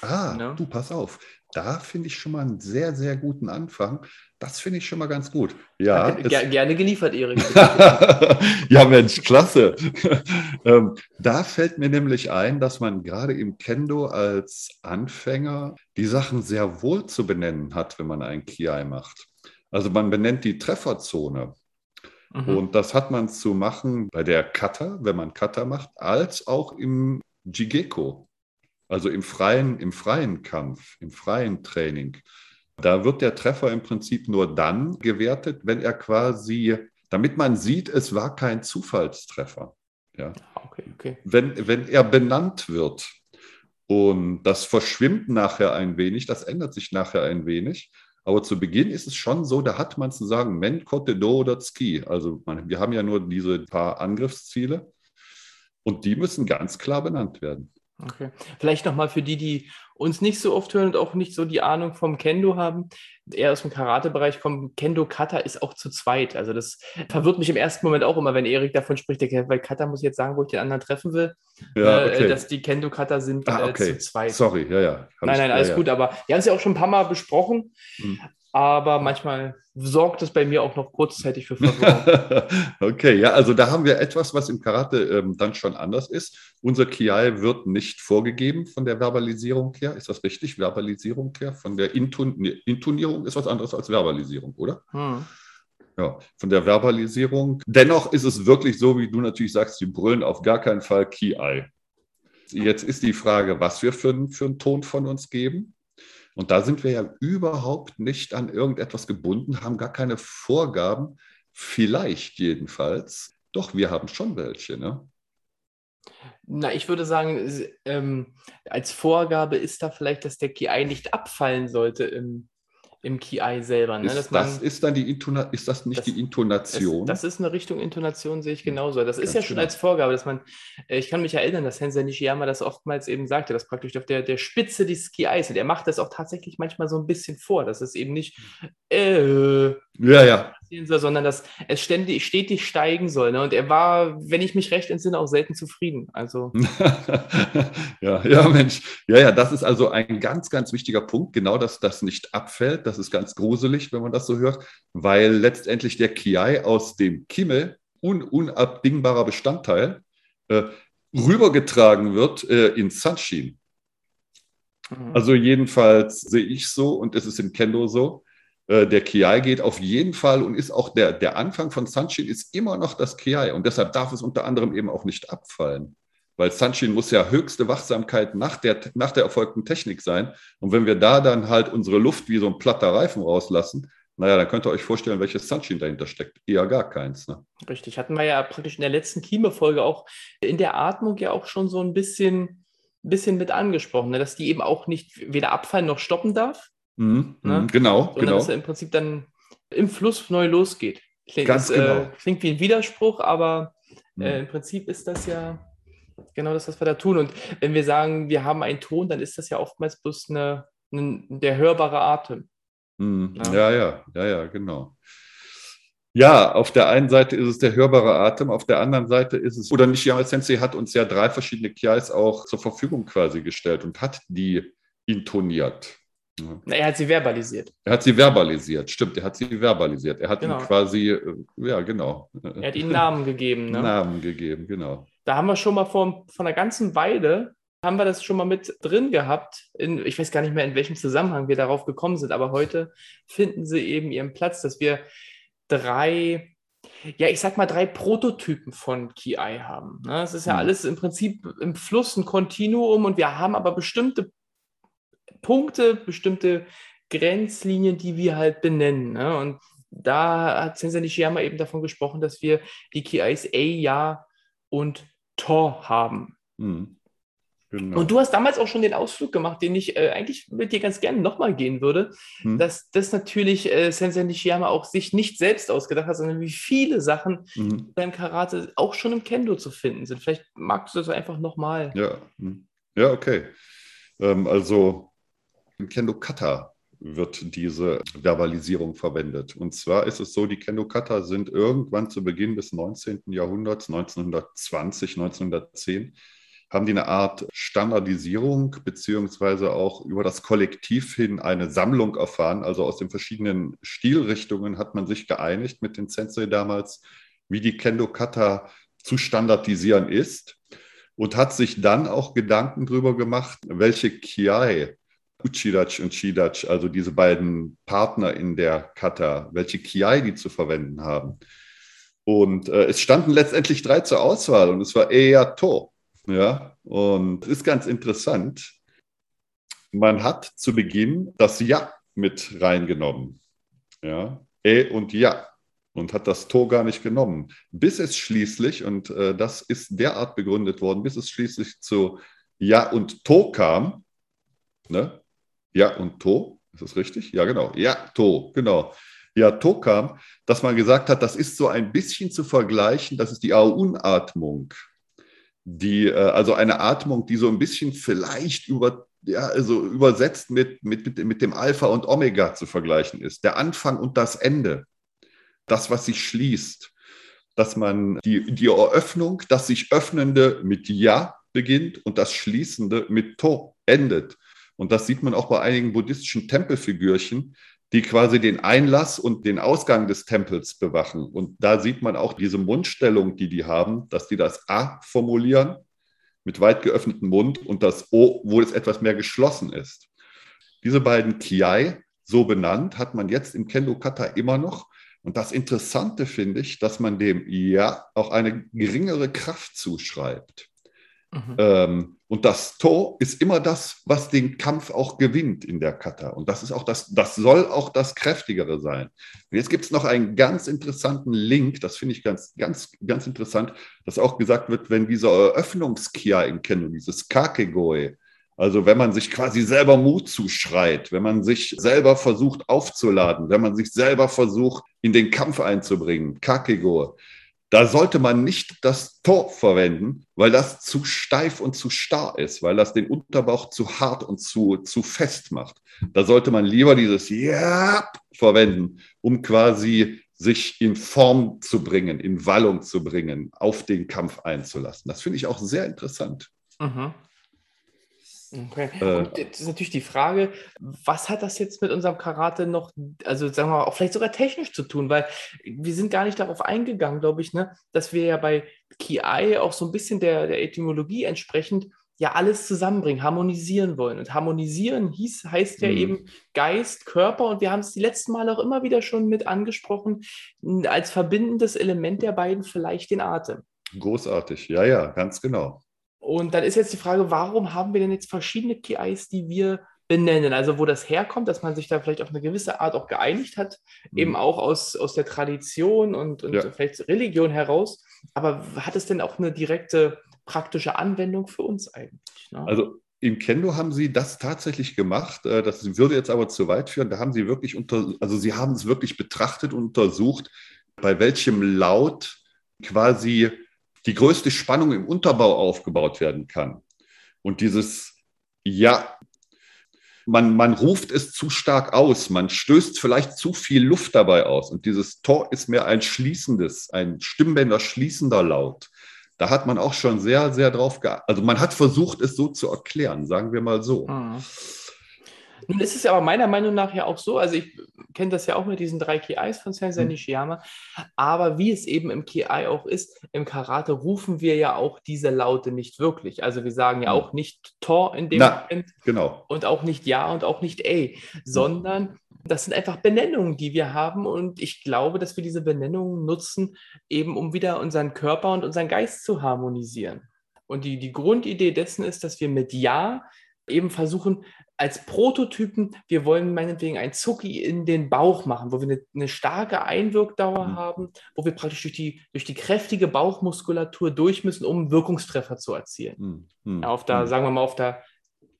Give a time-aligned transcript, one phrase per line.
[0.01, 0.53] Ah, ja.
[0.53, 1.19] du, pass auf.
[1.51, 4.05] Da finde ich schon mal einen sehr, sehr guten Anfang.
[4.37, 5.55] Das finde ich schon mal ganz gut.
[5.79, 7.39] Ja, Ger gerne geliefert, Erik.
[8.69, 9.75] ja, Mensch, klasse.
[10.65, 16.43] ähm, da fällt mir nämlich ein, dass man gerade im Kendo als Anfänger die Sachen
[16.43, 19.27] sehr wohl zu benennen hat, wenn man ein Kiai macht.
[19.71, 21.55] Also man benennt die Trefferzone.
[22.31, 22.57] Mhm.
[22.57, 26.77] Und das hat man zu machen bei der Kata, wenn man Kata macht, als auch
[26.77, 28.28] im Jigeko.
[28.89, 32.17] Also im freien, im freien Kampf, im freien Training.
[32.75, 36.77] Da wird der Treffer im Prinzip nur dann gewertet, wenn er quasi,
[37.09, 39.75] damit man sieht, es war kein Zufallstreffer.
[40.17, 40.33] Ja.
[40.55, 41.17] Ah, okay, okay.
[41.23, 43.09] Wenn, wenn er benannt wird
[43.87, 47.91] und das verschwimmt nachher ein wenig, das ändert sich nachher ein wenig.
[48.23, 51.37] Aber zu Beginn ist es schon so, da hat man zu sagen, Men, Kote, Do
[51.37, 52.03] oder Ski.
[52.05, 54.91] Also man, wir haben ja nur diese paar Angriffsziele
[55.83, 57.71] und die müssen ganz klar benannt werden.
[58.01, 58.29] Okay.
[58.59, 61.61] Vielleicht nochmal für die, die uns nicht so oft hören und auch nicht so die
[61.61, 62.87] Ahnung vom Kendo haben,
[63.29, 66.37] eher aus dem Karate-Bereich kommen, Kendo Kata ist auch zu zweit.
[66.37, 66.79] Also das
[67.09, 70.15] verwirrt mich im ersten Moment auch immer, wenn Erik davon spricht, weil Kata muss jetzt
[70.15, 71.33] sagen, wo ich den anderen treffen will,
[71.75, 72.27] ja, äh, okay.
[72.29, 73.93] dass die Kendo Kata sind ah, äh, okay.
[73.93, 74.31] zu zweit.
[74.31, 75.09] Sorry, ja, ja.
[75.21, 77.03] Nein, nein, alles ja, gut, aber wir haben es ja auch schon ein paar Mal
[77.03, 77.73] besprochen.
[77.97, 78.19] Hm
[78.51, 82.43] aber manchmal sorgt es bei mir auch noch kurzzeitig für Verwirrung.
[82.79, 86.55] okay, ja, also da haben wir etwas, was im Karate ähm, dann schon anders ist.
[86.61, 89.95] Unser Kiai wird nicht vorgegeben von der Verbalisierung her.
[89.95, 90.57] Ist das richtig?
[90.57, 91.53] Verbalisierung her?
[91.53, 94.81] Von der Intun Intonierung ist was anderes als Verbalisierung, oder?
[94.91, 95.25] Hm.
[95.97, 97.61] Ja, von der Verbalisierung.
[97.65, 101.09] Dennoch ist es wirklich so, wie du natürlich sagst, die brüllen auf gar keinen Fall
[101.09, 101.69] Kiai.
[102.51, 105.73] Jetzt ist die Frage, was wir für, für einen Ton von uns geben.
[106.39, 111.17] Und da sind wir ja überhaupt nicht an irgendetwas gebunden, haben gar keine Vorgaben,
[111.51, 113.37] vielleicht jedenfalls.
[113.51, 115.05] Doch, wir haben schon welche, ne?
[116.43, 117.51] Na, ich würde sagen,
[117.83, 122.47] ähm, als Vorgabe ist da vielleicht, dass der KI nicht abfallen sollte im,
[123.01, 123.97] im KI selber.
[123.97, 124.11] Ne?
[124.11, 127.03] Ist, man, das ist dann die Intona ist das nicht das, die Intonation?
[127.03, 129.03] Es, das ist eine Richtung Intonation, sehe ich genauso.
[129.05, 129.65] Das Ganz ist ja schon genau.
[129.65, 130.41] als Vorgabe, dass man,
[130.87, 134.05] äh, ich kann mich erinnern, dass Hensei Nishiyama das oftmals eben sagte, dass praktisch auf
[134.05, 137.37] der, der Spitze des KIs und er macht das auch tatsächlich manchmal so ein bisschen
[137.37, 138.37] vor, dass es eben nicht
[138.89, 140.53] äh, ja, ja.
[140.85, 143.31] Soll, sondern dass es ständig, stetig steigen soll.
[143.31, 143.41] Ne?
[143.41, 146.09] Und er war, wenn ich mich recht entsinne, auch selten zufrieden.
[146.13, 146.53] Also.
[148.01, 148.81] ja, ja, Mensch.
[149.07, 152.85] Ja, ja, das ist also ein ganz, ganz wichtiger Punkt, genau, dass das nicht abfällt.
[152.85, 157.27] Das ist ganz gruselig, wenn man das so hört, weil letztendlich der Kiai aus dem
[157.27, 160.01] Kimmel un unabdingbarer Bestandteil
[160.49, 160.63] äh,
[161.13, 163.55] rübergetragen wird äh, in Sunshine.
[164.89, 165.15] Mhm.
[165.15, 168.23] Also jedenfalls sehe ich so und es ist in Kendo so
[168.69, 172.53] der Kiai geht auf jeden Fall und ist auch der, der Anfang von Sanchin ist
[172.55, 175.95] immer noch das Kiai und deshalb darf es unter anderem eben auch nicht abfallen.
[176.37, 180.33] Weil Sanchin muss ja höchste Wachsamkeit nach der, nach der erfolgten Technik sein.
[180.59, 184.37] Und wenn wir da dann halt unsere Luft wie so ein platter Reifen rauslassen, naja,
[184.37, 186.37] dann könnt ihr euch vorstellen, welches Sanchin dahinter steckt.
[186.45, 187.27] Eher gar keins.
[187.27, 187.43] Ne?
[187.67, 190.05] Richtig, hatten wir ja praktisch in der letzten Kime-Folge auch
[190.41, 192.65] in der Atmung ja auch schon so ein bisschen
[193.01, 194.19] bisschen mit angesprochen, ne?
[194.19, 196.69] dass die eben auch nicht weder abfallen noch stoppen darf.
[196.99, 197.61] Mhm, ne?
[197.61, 198.37] Mhm, genau, sondern genau.
[198.37, 199.25] dass er im Prinzip dann
[199.69, 201.01] im Fluss neu losgeht.
[201.31, 202.01] Klingt, Ganz ist, äh, genau.
[202.01, 203.73] Äh, klingt wie ein Widerspruch, aber
[204.15, 204.25] mhm.
[204.25, 205.57] äh, im Prinzip ist das ja
[206.35, 207.17] genau das, was wir da tun.
[207.17, 210.65] Und wenn wir sagen, wir haben einen Ton, dann ist das ja oftmals bloß eine,
[210.91, 212.49] eine der hörbare Atem.
[212.97, 213.33] Mhm.
[213.45, 213.53] Ja.
[213.53, 214.97] ja, ja, ja, ja, genau.
[216.11, 219.57] Ja, auf der einen Seite ist es der hörbare Atem, auf der anderen Seite ist
[219.57, 223.85] es, oder Nishiyama Sensei hat uns ja drei verschiedene Kiais auch zur Verfügung quasi gestellt
[223.85, 224.73] und hat die
[225.05, 225.98] intoniert.
[226.65, 227.71] Er hat sie verbalisiert.
[227.83, 230.19] Er hat sie verbalisiert, stimmt, er hat sie verbalisiert.
[230.19, 230.57] Er hat genau.
[230.57, 232.29] ihnen quasi, äh, ja, genau.
[232.43, 233.71] Er hat ihnen Namen gegeben.
[233.71, 233.81] Ne?
[233.81, 235.05] Namen gegeben, genau.
[235.25, 237.53] Da haben wir schon mal vor, vor einer ganzen Weile,
[237.83, 239.69] haben wir das schon mal mit drin gehabt.
[239.73, 242.91] In, ich weiß gar nicht mehr, in welchem Zusammenhang wir darauf gekommen sind, aber heute
[243.27, 244.99] finden sie eben ihren Platz, dass wir
[245.67, 246.55] drei
[247.17, 250.01] ja, ich sag mal, drei Prototypen von KI haben.
[250.05, 250.23] Ne?
[250.23, 250.59] Es ist ja mhm.
[250.59, 254.31] alles im Prinzip im Fluss ein Kontinuum und wir haben aber bestimmte
[255.41, 256.65] Punkte, bestimmte
[257.09, 259.13] Grenzlinien, die wir halt benennen.
[259.13, 259.37] Ne?
[259.37, 259.59] Und
[259.91, 262.61] da hat Sensei Nishiyama eben davon gesprochen, dass wir
[262.93, 264.25] die KIs A, Ja
[264.69, 266.37] und Tor haben.
[266.57, 266.99] Mhm.
[267.71, 267.99] Genau.
[267.99, 270.79] Und du hast damals auch schon den Ausflug gemacht, den ich äh, eigentlich mit dir
[270.79, 272.57] ganz gerne nochmal gehen würde, hm.
[272.57, 276.99] dass das natürlich äh, Sensei Nishiyama auch sich nicht selbst ausgedacht hat, sondern wie viele
[276.99, 277.93] Sachen hm.
[277.93, 280.19] beim Karate auch schon im Kendo zu finden sind.
[280.19, 281.91] Vielleicht magst du das einfach nochmal.
[281.93, 282.67] Ja, hm.
[282.95, 283.43] ja, okay.
[284.19, 285.08] Ähm, also
[285.87, 289.55] Kendo Kata wird diese Verbalisierung verwendet.
[289.55, 293.23] Und zwar ist es so, die Kendo Kata sind irgendwann zu Beginn des 19.
[293.27, 296.13] Jahrhunderts, 1920, 1910,
[296.69, 302.63] haben die eine Art Standardisierung beziehungsweise auch über das Kollektiv hin eine Sammlung erfahren.
[302.63, 307.01] Also aus den verschiedenen Stilrichtungen hat man sich geeinigt mit den Sensei damals,
[307.47, 308.69] wie die Kendo-Kata
[309.01, 310.57] zu standardisieren ist
[311.15, 314.98] und hat sich dann auch Gedanken darüber gemacht, welche Kiai,
[315.43, 321.01] Uchidachi und Shidachi, also diese beiden Partner in der Kata, welche Kiai die zu verwenden
[321.01, 321.39] haben.
[322.25, 325.91] Und äh, es standen letztendlich drei zur Auswahl und es war Eya To.
[326.27, 328.73] Ja, und ist ganz interessant.
[329.91, 333.39] Man hat zu Beginn das Ja mit reingenommen.
[334.03, 335.45] Ja, E und Ja.
[335.93, 337.51] Und hat das Tor gar nicht genommen.
[337.71, 342.19] Bis es schließlich, und äh, das ist derart begründet worden, bis es schließlich zu
[342.59, 344.05] Ja und To kam.
[344.87, 345.18] Ne?
[345.73, 347.31] Ja und To, ist das richtig?
[347.31, 347.71] Ja, genau.
[347.75, 348.93] Ja, To, genau.
[349.35, 353.31] Ja, To kam, dass man gesagt hat, das ist so ein bisschen zu vergleichen, das
[353.31, 354.73] ist die Aun-Atmung
[355.77, 360.83] die, äh, also eine Atmung, die so ein bisschen vielleicht über, ja, also übersetzt mit,
[360.83, 363.43] mit, mit, mit dem Alpha und Omega zu vergleichen ist.
[363.43, 364.85] Der Anfang und das Ende,
[365.67, 366.91] das, was sich schließt,
[367.55, 373.37] dass man die, die Eröffnung, das sich Öffnende mit Ja beginnt und das Schließende mit
[373.37, 374.37] To endet.
[374.79, 377.53] Und das sieht man auch bei einigen buddhistischen Tempelfigürchen,
[377.91, 381.25] die quasi den Einlass und den Ausgang des Tempels bewachen.
[381.25, 385.75] Und da sieht man auch diese Mundstellung, die die haben, dass die das A formulieren
[386.45, 390.07] mit weit geöffnetem Mund und das O, wo es etwas mehr geschlossen ist.
[390.85, 394.87] Diese beiden Kiai, so benannt, hat man jetzt im Kendo Kata immer noch.
[395.23, 400.69] Und das Interessante finde ich, dass man dem Ja auch eine geringere Kraft zuschreibt.
[401.31, 401.55] Mhm.
[401.57, 406.29] Ähm, und das To ist immer das, was den Kampf auch gewinnt in der Kata.
[406.29, 409.07] Und das ist auch das, das soll auch das Kräftigere sein.
[409.51, 413.27] Und jetzt gibt es noch einen ganz interessanten Link, das finde ich ganz, ganz, ganz
[413.27, 413.73] interessant,
[414.05, 418.17] dass auch gesagt wird, wenn dieser Eröffnungskia im Kendo, dieses Kakegoe,
[418.57, 423.61] also wenn man sich quasi selber Mut zuschreit, wenn man sich selber versucht aufzuladen, wenn
[423.61, 427.15] man sich selber versucht, in den Kampf einzubringen, Kakegoe,
[427.69, 432.63] da sollte man nicht das Tor verwenden, weil das zu steif und zu starr ist,
[432.63, 435.77] weil das den Unterbauch zu hart und zu, zu fest macht.
[436.13, 442.45] Da sollte man lieber dieses Ja verwenden, um quasi sich in Form zu bringen, in
[442.45, 445.09] Wallung zu bringen, auf den Kampf einzulassen.
[445.09, 446.49] Das finde ich auch sehr interessant.
[446.79, 447.13] Mhm.
[448.51, 448.89] Okay.
[448.99, 452.91] Äh, und jetzt ist natürlich die Frage, was hat das jetzt mit unserem Karate noch,
[453.25, 455.25] also sagen wir mal, auch vielleicht sogar technisch zu tun, weil
[455.63, 458.63] wir sind gar nicht darauf eingegangen, glaube ich, ne, dass wir ja bei
[458.97, 461.87] Ki auch so ein bisschen der, der Etymologie entsprechend
[462.19, 464.19] ja alles zusammenbringen, harmonisieren wollen.
[464.19, 465.97] Und harmonisieren hieß, heißt ja mhm.
[465.97, 469.47] eben Geist, Körper und wir haben es die letzten Mal auch immer wieder schon mit
[469.47, 470.21] angesprochen,
[470.85, 473.61] als verbindendes Element der beiden vielleicht den Atem.
[473.97, 475.81] Großartig, ja, ja, ganz genau.
[476.19, 479.81] Und dann ist jetzt die Frage, warum haben wir denn jetzt verschiedene KIs, die wir
[480.07, 480.53] benennen?
[480.53, 483.57] Also wo das herkommt, dass man sich da vielleicht auf eine gewisse Art auch geeinigt
[483.57, 483.79] hat,
[484.11, 484.17] mhm.
[484.17, 486.71] eben auch aus, aus der Tradition und, und ja.
[486.71, 488.03] vielleicht Religion heraus.
[488.33, 492.49] Aber hat es denn auch eine direkte praktische Anwendung für uns eigentlich.
[492.51, 492.65] Ne?
[492.67, 495.45] Also im Kendo haben sie das tatsächlich gemacht.
[495.45, 497.09] Äh, das würde jetzt aber zu weit führen.
[497.09, 500.49] Da haben sie wirklich unter, also sie haben es wirklich betrachtet und untersucht,
[500.95, 502.37] bei welchem Laut
[502.83, 503.51] quasi
[504.05, 506.81] die größte Spannung im Unterbau aufgebaut werden kann.
[507.41, 508.15] Und dieses
[508.63, 509.17] Ja,
[510.25, 514.69] man, man ruft es zu stark aus, man stößt vielleicht zu viel Luft dabei aus.
[514.69, 518.89] Und dieses Tor ist mehr ein schließendes, ein Stimmbänder schließender Laut
[519.39, 521.23] da hat man auch schon sehr, sehr drauf geachtet.
[521.27, 524.05] Also man hat versucht, es so zu erklären, sagen wir mal so.
[524.05, 524.43] Mhm.
[525.67, 527.77] Nun ist es aber meiner Meinung nach ja auch so, also ich
[528.13, 530.09] kenne das ja auch mit diesen drei Ki-Eyes von Sensei mhm.
[530.09, 530.61] Nishiyama,
[531.15, 535.29] aber wie es eben im Ki-Eye auch ist, im Karate rufen wir ja auch diese
[535.29, 536.43] Laute nicht wirklich.
[536.43, 537.19] Also wir sagen ja mhm.
[537.19, 539.45] auch nicht Tor in dem Na, Moment genau.
[539.47, 541.09] und auch nicht Ja und auch nicht A,
[541.43, 546.25] sondern das sind einfach Benennungen, die wir haben und ich glaube, dass wir diese Benennungen
[546.25, 546.77] nutzen,
[547.09, 550.21] eben um wieder unseren Körper und unseren Geist zu harmonisieren.
[550.65, 553.23] Und die, die Grundidee dessen ist, dass wir mit Ja
[553.67, 554.45] eben versuchen,
[554.79, 559.27] als Prototypen, wir wollen meinetwegen ein Zucki in den Bauch machen, wo wir eine, eine
[559.27, 560.75] starke Einwirkdauer mhm.
[560.77, 565.57] haben, wo wir praktisch durch die, durch die kräftige Bauchmuskulatur durch müssen, um einen Wirkungstreffer
[565.57, 566.47] zu erzielen.
[566.63, 566.77] Mhm.
[566.77, 566.83] mhm.
[566.85, 567.27] auf der, mhm.
[567.27, 568.01] sagen wir mal, auf der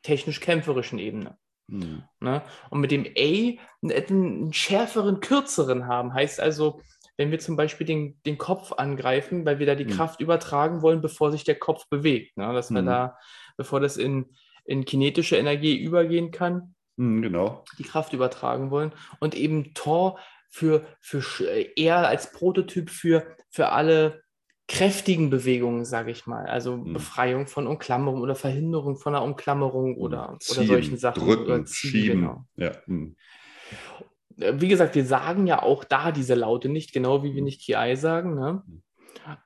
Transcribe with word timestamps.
technisch-kämpferischen 0.04 1.00
Ebene. 1.00 1.38
Mhm. 1.68 2.04
Ne? 2.20 2.42
Und 2.70 2.82
mit 2.82 2.92
dem 2.92 3.06
A 3.06 3.58
einen, 3.82 4.52
schärferen, 4.52 5.22
kürzeren 5.22 5.88
haben. 5.88 6.14
Heißt 6.14 6.42
also, 6.42 6.82
wenn 7.16 7.32
wir 7.32 7.40
zum 7.40 7.56
Beispiel 7.56 7.88
den, 7.88 8.20
den 8.26 8.38
Kopf 8.38 8.74
angreifen, 8.74 9.46
weil 9.46 9.60
wir 9.60 9.66
da 9.66 9.76
die 9.76 9.86
mhm. 9.86 9.92
Kraft 9.92 10.20
übertragen 10.20 10.82
wollen, 10.82 11.02
bevor 11.02 11.32
sich 11.32 11.46
der 11.46 11.56
Kopf 11.56 11.88
bewegt. 11.90 12.36
Ne? 12.36 12.52
Dass 12.52 12.72
wir 12.72 12.82
da, 12.82 13.18
bevor 13.56 13.80
das 13.80 13.96
in, 13.96 14.36
in 14.70 14.86
kinetische 14.86 15.36
Energie 15.36 15.76
übergehen 15.78 16.30
kann, 16.30 16.76
mhm, 16.96 17.24
genau. 17.24 17.66
die 17.80 17.84
Kraft 17.84 18.14
übertragen 18.14 18.70
wollen. 18.70 18.94
Und 19.20 19.34
eben 19.36 19.74
Tor 19.74 20.20
für, 20.50 20.86
für 21.02 21.24
eher 21.76 22.08
als 22.08 22.32
Prototyp 22.32 22.92
für, 22.92 23.36
für 23.50 23.70
alle 23.70 24.22
kräftigen 24.68 25.32
Bewegungen, 25.32 25.86
sage 25.86 26.12
ich 26.12 26.28
mal. 26.28 26.46
Also 26.46 26.74
hm. 26.74 26.94
Befreiung 26.94 27.48
von 27.48 27.66
Umklammerung 27.66 28.22
oder 28.22 28.36
Verhinderung 28.36 28.98
von 28.98 29.16
einer 29.16 29.24
Umklammerung 29.24 29.96
hm. 29.96 30.02
oder, 30.02 30.38
Ziehen, 30.40 30.58
oder 30.60 30.68
solchen 30.68 30.98
Sachen. 30.98 31.26
Drücken, 31.26 31.66
ziehen, 31.66 31.92
schieben. 31.92 32.22
Genau. 32.22 32.46
Ja. 32.56 32.72
Hm. 32.86 33.16
Äh, 34.38 34.54
wie 34.58 34.68
gesagt, 34.68 34.94
wir 34.94 35.06
sagen 35.06 35.48
ja 35.48 35.64
auch 35.64 35.84
da 35.84 36.12
diese 36.12 36.36
Laute 36.36 36.70
nicht, 36.70 36.94
genau 36.94 37.24
wie 37.24 37.34
wir 37.34 37.40
hm. 37.40 37.46
nicht 37.46 37.62
Ki 37.62 37.74
sagen. 37.96 38.36
Ne? 38.36 38.62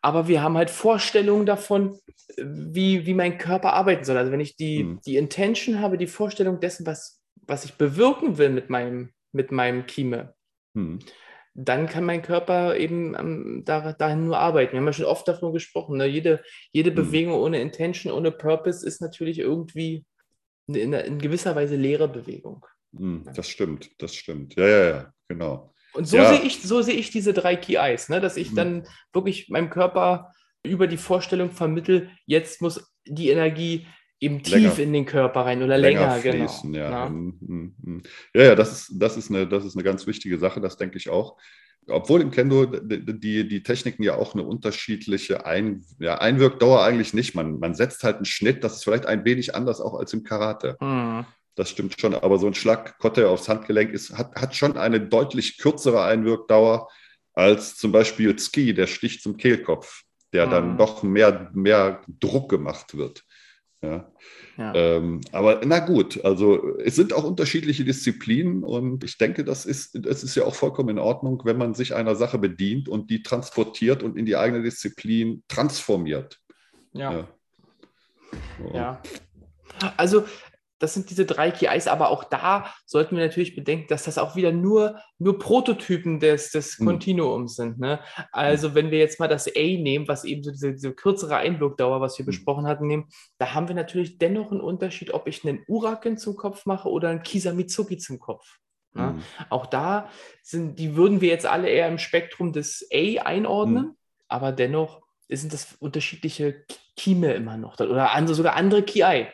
Aber 0.01 0.27
wir 0.27 0.41
haben 0.41 0.57
halt 0.57 0.69
Vorstellungen 0.69 1.45
davon, 1.45 1.99
wie, 2.37 3.05
wie 3.05 3.13
mein 3.13 3.37
Körper 3.37 3.73
arbeiten 3.73 4.03
soll. 4.03 4.17
Also 4.17 4.31
wenn 4.31 4.39
ich 4.39 4.55
die, 4.55 4.79
hm. 4.79 4.99
die 5.05 5.17
Intention 5.17 5.79
habe, 5.79 5.97
die 5.97 6.07
Vorstellung 6.07 6.59
dessen, 6.59 6.85
was, 6.85 7.21
was 7.47 7.65
ich 7.65 7.73
bewirken 7.73 8.37
will 8.37 8.49
mit 8.49 8.69
meinem, 8.69 9.11
mit 9.31 9.51
meinem 9.51 9.85
Kime, 9.85 10.33
hm 10.75 10.99
dann 11.55 11.87
kann 11.87 12.03
mein 12.03 12.21
Körper 12.21 12.75
eben 12.77 13.15
ähm, 13.15 13.61
da, 13.65 13.93
dahin 13.93 14.25
nur 14.25 14.37
arbeiten. 14.37 14.73
Wir 14.73 14.79
haben 14.79 14.87
ja 14.87 14.93
schon 14.93 15.05
oft 15.05 15.27
davon 15.27 15.53
gesprochen. 15.53 15.97
Ne? 15.97 16.07
Jede, 16.07 16.43
jede 16.71 16.91
mhm. 16.91 16.95
Bewegung 16.95 17.33
ohne 17.33 17.61
Intention, 17.61 18.11
ohne 18.11 18.31
Purpose 18.31 18.85
ist 18.85 19.01
natürlich 19.01 19.39
irgendwie 19.39 20.05
in, 20.67 20.93
in 20.93 21.19
gewisser 21.19 21.55
Weise 21.55 21.75
leere 21.75 22.07
Bewegung. 22.07 22.65
Mhm, 22.91 23.25
das 23.35 23.47
stimmt, 23.49 23.91
das 24.01 24.15
stimmt. 24.15 24.55
Ja, 24.55 24.67
ja, 24.67 24.85
ja, 24.85 25.13
genau. 25.27 25.73
Und 25.93 26.07
so 26.07 26.17
ja. 26.17 26.33
sehe 26.33 26.41
ich, 26.41 26.61
so 26.61 26.81
sehe 26.81 26.95
ich 26.95 27.11
diese 27.11 27.33
drei 27.33 27.55
Key 27.55 27.75
Eyes, 27.75 28.09
ne? 28.09 28.19
dass 28.19 28.37
ich 28.37 28.51
mhm. 28.51 28.55
dann 28.55 28.87
wirklich 29.13 29.49
meinem 29.49 29.69
Körper 29.69 30.31
über 30.63 30.87
die 30.87 30.97
Vorstellung 30.97 31.51
vermittel, 31.51 32.09
jetzt 32.25 32.61
muss 32.61 32.93
die 33.05 33.29
Energie 33.29 33.85
eben 34.19 34.41
tief 34.41 34.53
länger, 34.55 34.79
in 34.79 34.93
den 34.93 35.05
Körper 35.05 35.41
rein 35.41 35.61
oder 35.61 35.77
länger, 35.77 36.17
länger 36.17 36.35
fließen, 36.35 36.71
genau. 36.71 36.89
Ja. 36.89 37.05
Ja. 37.05 38.01
ja, 38.33 38.43
ja, 38.43 38.55
das 38.55 38.71
ist, 38.71 38.93
das, 38.95 39.17
ist 39.17 39.29
eine, 39.29 39.47
das 39.47 39.65
ist 39.65 39.75
eine 39.75 39.83
ganz 39.83 40.07
wichtige 40.07 40.39
Sache, 40.39 40.61
das 40.61 40.77
denke 40.77 40.97
ich 40.97 41.09
auch. 41.09 41.37
Obwohl 41.87 42.21
im 42.21 42.31
Kendo 42.31 42.65
die, 42.65 43.45
die 43.45 43.63
Techniken 43.63 44.03
ja 44.03 44.15
auch 44.15 44.33
eine 44.33 44.43
unterschiedliche 44.43 45.45
Ein, 45.45 45.83
ja, 45.99 46.15
Einwirkdauer 46.15 46.81
eigentlich 46.81 47.13
nicht. 47.13 47.35
Man, 47.35 47.59
man 47.59 47.75
setzt 47.75 48.05
halt 48.05 48.17
einen 48.17 48.25
Schnitt, 48.25 48.63
das 48.63 48.77
ist 48.77 48.85
vielleicht 48.85 49.05
ein 49.05 49.25
wenig 49.25 49.53
anders 49.53 49.81
auch 49.81 49.95
als 49.95 50.13
im 50.13 50.23
Karate. 50.23 50.77
Mhm. 50.79 51.25
Das 51.55 51.69
stimmt 51.69 51.99
schon, 51.99 52.15
aber 52.15 52.39
so 52.39 52.47
ein 52.47 52.55
Schlag 52.55 52.97
Kotte 52.97 53.29
aufs 53.29 53.47
Handgelenk 53.47 53.91
ist, 53.91 54.17
hat, 54.17 54.35
hat 54.35 54.55
schon 54.55 54.77
eine 54.77 54.99
deutlich 54.99 55.57
kürzere 55.57 56.03
Einwirkdauer 56.03 56.89
als 57.33 57.77
zum 57.77 57.91
Beispiel 57.91 58.37
Ski, 58.39 58.73
der 58.73 58.87
Stich 58.87 59.21
zum 59.21 59.37
Kehlkopf, 59.37 60.03
der 60.33 60.47
mhm. 60.47 60.51
dann 60.51 60.77
doch 60.77 61.03
mehr, 61.03 61.51
mehr 61.53 62.01
Druck 62.07 62.49
gemacht 62.49 62.97
wird. 62.97 63.23
Ja. 63.83 64.11
ja. 64.57 64.73
Ähm, 64.73 65.21
aber 65.31 65.61
na 65.65 65.79
gut, 65.79 66.23
also 66.23 66.77
es 66.79 66.95
sind 66.95 67.11
auch 67.11 67.25
unterschiedliche 67.25 67.83
Disziplinen 67.83 68.63
und 68.63 69.03
ich 69.03 69.17
denke, 69.17 69.43
das 69.43 69.65
ist, 69.65 69.99
das 70.05 70.23
ist 70.23 70.35
ja 70.35 70.45
auch 70.45 70.55
vollkommen 70.55 70.89
in 70.89 70.99
Ordnung, 70.99 71.41
wenn 71.43 71.57
man 71.57 71.73
sich 71.73 71.93
einer 71.93 72.15
Sache 72.15 72.37
bedient 72.37 72.87
und 72.87 73.09
die 73.09 73.23
transportiert 73.23 74.01
und 74.01 74.17
in 74.17 74.25
die 74.25 74.37
eigene 74.37 74.63
Disziplin 74.63 75.43
transformiert. 75.49 76.39
Ja. 76.93 77.11
Ja. 77.11 77.27
So. 78.57 78.73
ja. 78.73 79.01
Also 79.97 80.25
das 80.83 80.93
sind 80.93 81.09
diese 81.09 81.25
drei 81.25 81.49
KIs, 81.49 81.87
aber 81.87 82.09
auch 82.09 82.25
da 82.25 82.65
sollten 82.85 83.15
wir 83.15 83.23
natürlich 83.23 83.55
bedenken, 83.55 83.87
dass 83.87 84.03
das 84.03 84.17
auch 84.17 84.35
wieder 84.35 84.51
nur, 84.51 84.99
nur 85.17 85.39
Prototypen 85.39 86.19
des, 86.19 86.51
des 86.51 86.77
mhm. 86.77 86.85
Kontinuums 86.85 87.55
sind. 87.55 87.79
Ne? 87.79 88.01
Also 88.33 88.75
wenn 88.75 88.91
wir 88.91 88.99
jetzt 88.99 89.17
mal 89.17 89.29
das 89.29 89.47
A 89.47 89.61
nehmen, 89.61 90.09
was 90.09 90.25
eben 90.25 90.43
so 90.43 90.51
diese, 90.51 90.73
diese 90.73 90.93
kürzere 90.93 91.37
Einwirkdauer, 91.37 92.01
was 92.01 92.17
wir 92.19 92.23
mhm. 92.23 92.27
besprochen 92.27 92.67
hatten, 92.67 92.87
nehmen, 92.87 93.05
da 93.37 93.53
haben 93.53 93.69
wir 93.69 93.75
natürlich 93.75 94.17
dennoch 94.17 94.51
einen 94.51 94.59
Unterschied, 94.59 95.13
ob 95.13 95.25
ich 95.29 95.47
einen 95.47 95.63
Uraken 95.67 96.17
zum 96.17 96.35
Kopf 96.35 96.65
mache 96.65 96.89
oder 96.89 97.09
einen 97.09 97.23
Kisamizuki 97.23 97.97
zum 97.97 98.19
Kopf. 98.19 98.59
Ne? 98.91 99.13
Mhm. 99.13 99.23
Auch 99.49 99.67
da 99.67 100.09
sind, 100.41 100.79
die 100.79 100.97
würden 100.97 101.21
wir 101.21 101.29
jetzt 101.29 101.45
alle 101.45 101.69
eher 101.69 101.87
im 101.87 101.97
Spektrum 101.97 102.51
des 102.51 102.85
A 102.91 103.21
einordnen, 103.21 103.83
mhm. 103.85 103.97
aber 104.27 104.51
dennoch 104.51 105.01
sind 105.29 105.53
das 105.53 105.77
unterschiedliche 105.79 106.65
Kime 106.97 107.33
immer 107.35 107.55
noch 107.55 107.79
oder 107.79 108.11
andere, 108.11 108.35
sogar 108.35 108.57
andere 108.57 108.83
Ki. 108.83 109.27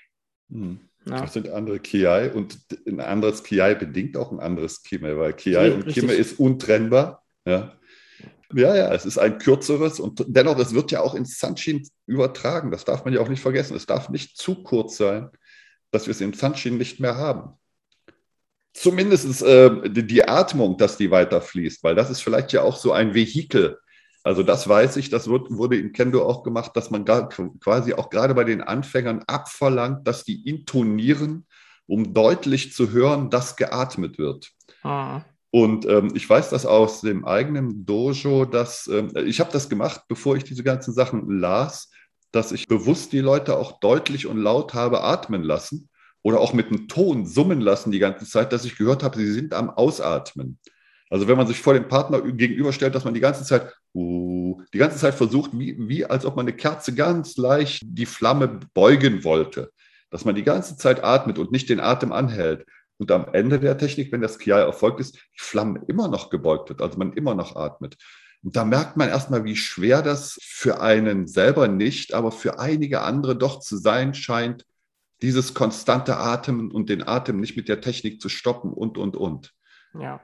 Mhm. 0.49 0.88
Ja. 1.09 1.21
Das 1.21 1.33
sind 1.33 1.49
andere 1.49 1.79
KI 1.79 2.29
und 2.33 2.57
ein 2.85 2.99
anderes 2.99 3.43
KI 3.43 3.75
bedingt 3.75 4.15
auch 4.15 4.31
ein 4.31 4.39
anderes 4.39 4.83
Kime, 4.83 5.17
weil 5.17 5.33
KI 5.33 5.51
ja, 5.51 5.73
und 5.73 5.87
Kime 5.87 6.13
ist 6.13 6.39
untrennbar. 6.39 7.23
Ja. 7.45 7.73
ja, 8.53 8.75
ja, 8.75 8.93
es 8.93 9.05
ist 9.05 9.17
ein 9.17 9.39
kürzeres 9.39 9.99
und 9.99 10.23
dennoch, 10.27 10.59
es 10.59 10.73
wird 10.73 10.91
ja 10.91 11.01
auch 11.01 11.15
ins 11.15 11.39
Sunshin 11.39 11.87
übertragen. 12.05 12.69
Das 12.69 12.85
darf 12.85 13.05
man 13.05 13.13
ja 13.13 13.21
auch 13.21 13.29
nicht 13.29 13.41
vergessen. 13.41 13.75
Es 13.75 13.87
darf 13.87 14.09
nicht 14.09 14.37
zu 14.37 14.63
kurz 14.63 14.97
sein, 14.97 15.29
dass 15.91 16.05
wir 16.05 16.11
es 16.11 16.21
im 16.21 16.33
Sunshin 16.33 16.77
nicht 16.77 16.99
mehr 16.99 17.15
haben. 17.15 17.53
Zumindest 18.73 19.41
äh, 19.41 19.89
die, 19.89 20.05
die 20.05 20.27
Atmung, 20.27 20.77
dass 20.77 20.97
die 20.97 21.09
weiterfließt, 21.09 21.83
weil 21.83 21.95
das 21.95 22.11
ist 22.11 22.21
vielleicht 22.21 22.53
ja 22.53 22.61
auch 22.61 22.77
so 22.77 22.91
ein 22.91 23.15
Vehikel, 23.15 23.79
also 24.23 24.43
das 24.43 24.67
weiß 24.67 24.97
ich, 24.97 25.09
das 25.09 25.29
wird, 25.29 25.49
wurde 25.49 25.77
in 25.77 25.93
Kendo 25.93 26.25
auch 26.25 26.43
gemacht, 26.43 26.71
dass 26.75 26.91
man 26.91 27.05
da 27.05 27.29
quasi 27.61 27.93
auch 27.93 28.09
gerade 28.09 28.35
bei 28.35 28.43
den 28.43 28.61
Anfängern 28.61 29.23
abverlangt, 29.27 30.07
dass 30.07 30.23
die 30.23 30.47
intonieren, 30.47 31.45
um 31.87 32.13
deutlich 32.13 32.73
zu 32.73 32.91
hören, 32.91 33.29
dass 33.29 33.55
geatmet 33.55 34.17
wird. 34.17 34.51
Ah. 34.83 35.21
Und 35.51 35.87
ähm, 35.87 36.11
ich 36.13 36.29
weiß 36.29 36.49
das 36.49 36.65
aus 36.65 37.01
dem 37.01 37.25
eigenen 37.25 37.85
Dojo, 37.85 38.45
dass 38.45 38.87
ähm, 38.87 39.11
ich 39.25 39.39
habe 39.39 39.51
das 39.51 39.69
gemacht, 39.69 40.03
bevor 40.07 40.35
ich 40.35 40.43
diese 40.43 40.63
ganzen 40.63 40.93
Sachen 40.93 41.39
las, 41.39 41.89
dass 42.31 42.51
ich 42.51 42.67
bewusst 42.67 43.11
die 43.13 43.19
Leute 43.19 43.57
auch 43.57 43.79
deutlich 43.79 44.27
und 44.27 44.37
laut 44.37 44.75
habe 44.75 45.01
atmen 45.01 45.41
lassen 45.41 45.89
oder 46.21 46.39
auch 46.39 46.53
mit 46.53 46.67
einem 46.67 46.87
Ton 46.87 47.25
summen 47.25 47.61
lassen 47.61 47.91
die 47.91 47.99
ganze 47.99 48.25
Zeit, 48.25 48.53
dass 48.53 48.65
ich 48.65 48.77
gehört 48.77 49.01
habe, 49.01 49.17
sie 49.17 49.31
sind 49.31 49.53
am 49.53 49.69
Ausatmen. 49.71 50.59
Also 51.09 51.27
wenn 51.27 51.37
man 51.37 51.47
sich 51.47 51.59
vor 51.59 51.73
dem 51.73 51.87
Partner 51.87 52.21
gegenüberstellt, 52.21 52.93
dass 52.93 53.03
man 53.03 53.13
die 53.13 53.19
ganze 53.19 53.43
Zeit, 53.43 53.73
uh, 53.95 54.61
die 54.73 54.77
ganze 54.77 54.97
Zeit 54.97 55.15
versucht, 55.15 55.51
wie, 55.53 55.75
wie 55.87 56.05
als 56.05 56.25
ob 56.25 56.35
man 56.35 56.45
eine 56.45 56.55
Kerze 56.55 56.93
ganz 56.93 57.35
leicht 57.37 57.81
die 57.85 58.05
Flamme 58.05 58.59
beugen 58.73 59.23
wollte. 59.23 59.71
Dass 60.11 60.25
man 60.25 60.35
die 60.35 60.43
ganze 60.43 60.77
Zeit 60.77 61.03
atmet 61.03 61.39
und 61.39 61.51
nicht 61.51 61.69
den 61.69 61.79
Atem 61.79 62.11
anhält. 62.11 62.65
Und 62.97 63.11
am 63.11 63.27
Ende 63.33 63.59
der 63.59 63.77
Technik, 63.77 64.11
wenn 64.11 64.21
das 64.21 64.37
Kiai 64.37 64.59
erfolgt 64.59 64.99
ist, 64.99 65.15
die 65.15 65.39
Flamme 65.39 65.81
immer 65.87 66.07
noch 66.07 66.29
gebeugt 66.29 66.69
wird, 66.69 66.81
also 66.81 66.97
man 66.97 67.13
immer 67.13 67.33
noch 67.33 67.55
atmet. 67.55 67.95
Und 68.43 68.55
da 68.55 68.63
merkt 68.63 68.97
man 68.97 69.09
erstmal, 69.09 69.43
wie 69.43 69.55
schwer 69.55 70.01
das 70.01 70.37
für 70.41 70.81
einen 70.81 71.27
selber 71.27 71.67
nicht, 71.67 72.13
aber 72.13 72.31
für 72.31 72.59
einige 72.59 73.01
andere 73.01 73.37
doch 73.37 73.59
zu 73.59 73.77
sein 73.77 74.13
scheint, 74.13 74.65
dieses 75.21 75.53
konstante 75.53 76.17
Atmen 76.17 76.71
und 76.71 76.89
den 76.89 77.05
Atem 77.05 77.39
nicht 77.39 77.57
mit 77.57 77.67
der 77.67 77.81
Technik 77.81 78.21
zu 78.21 78.29
stoppen 78.29 78.71
und, 78.71 78.97
und, 78.97 79.17
und. 79.17 79.53
Ja. 79.99 80.21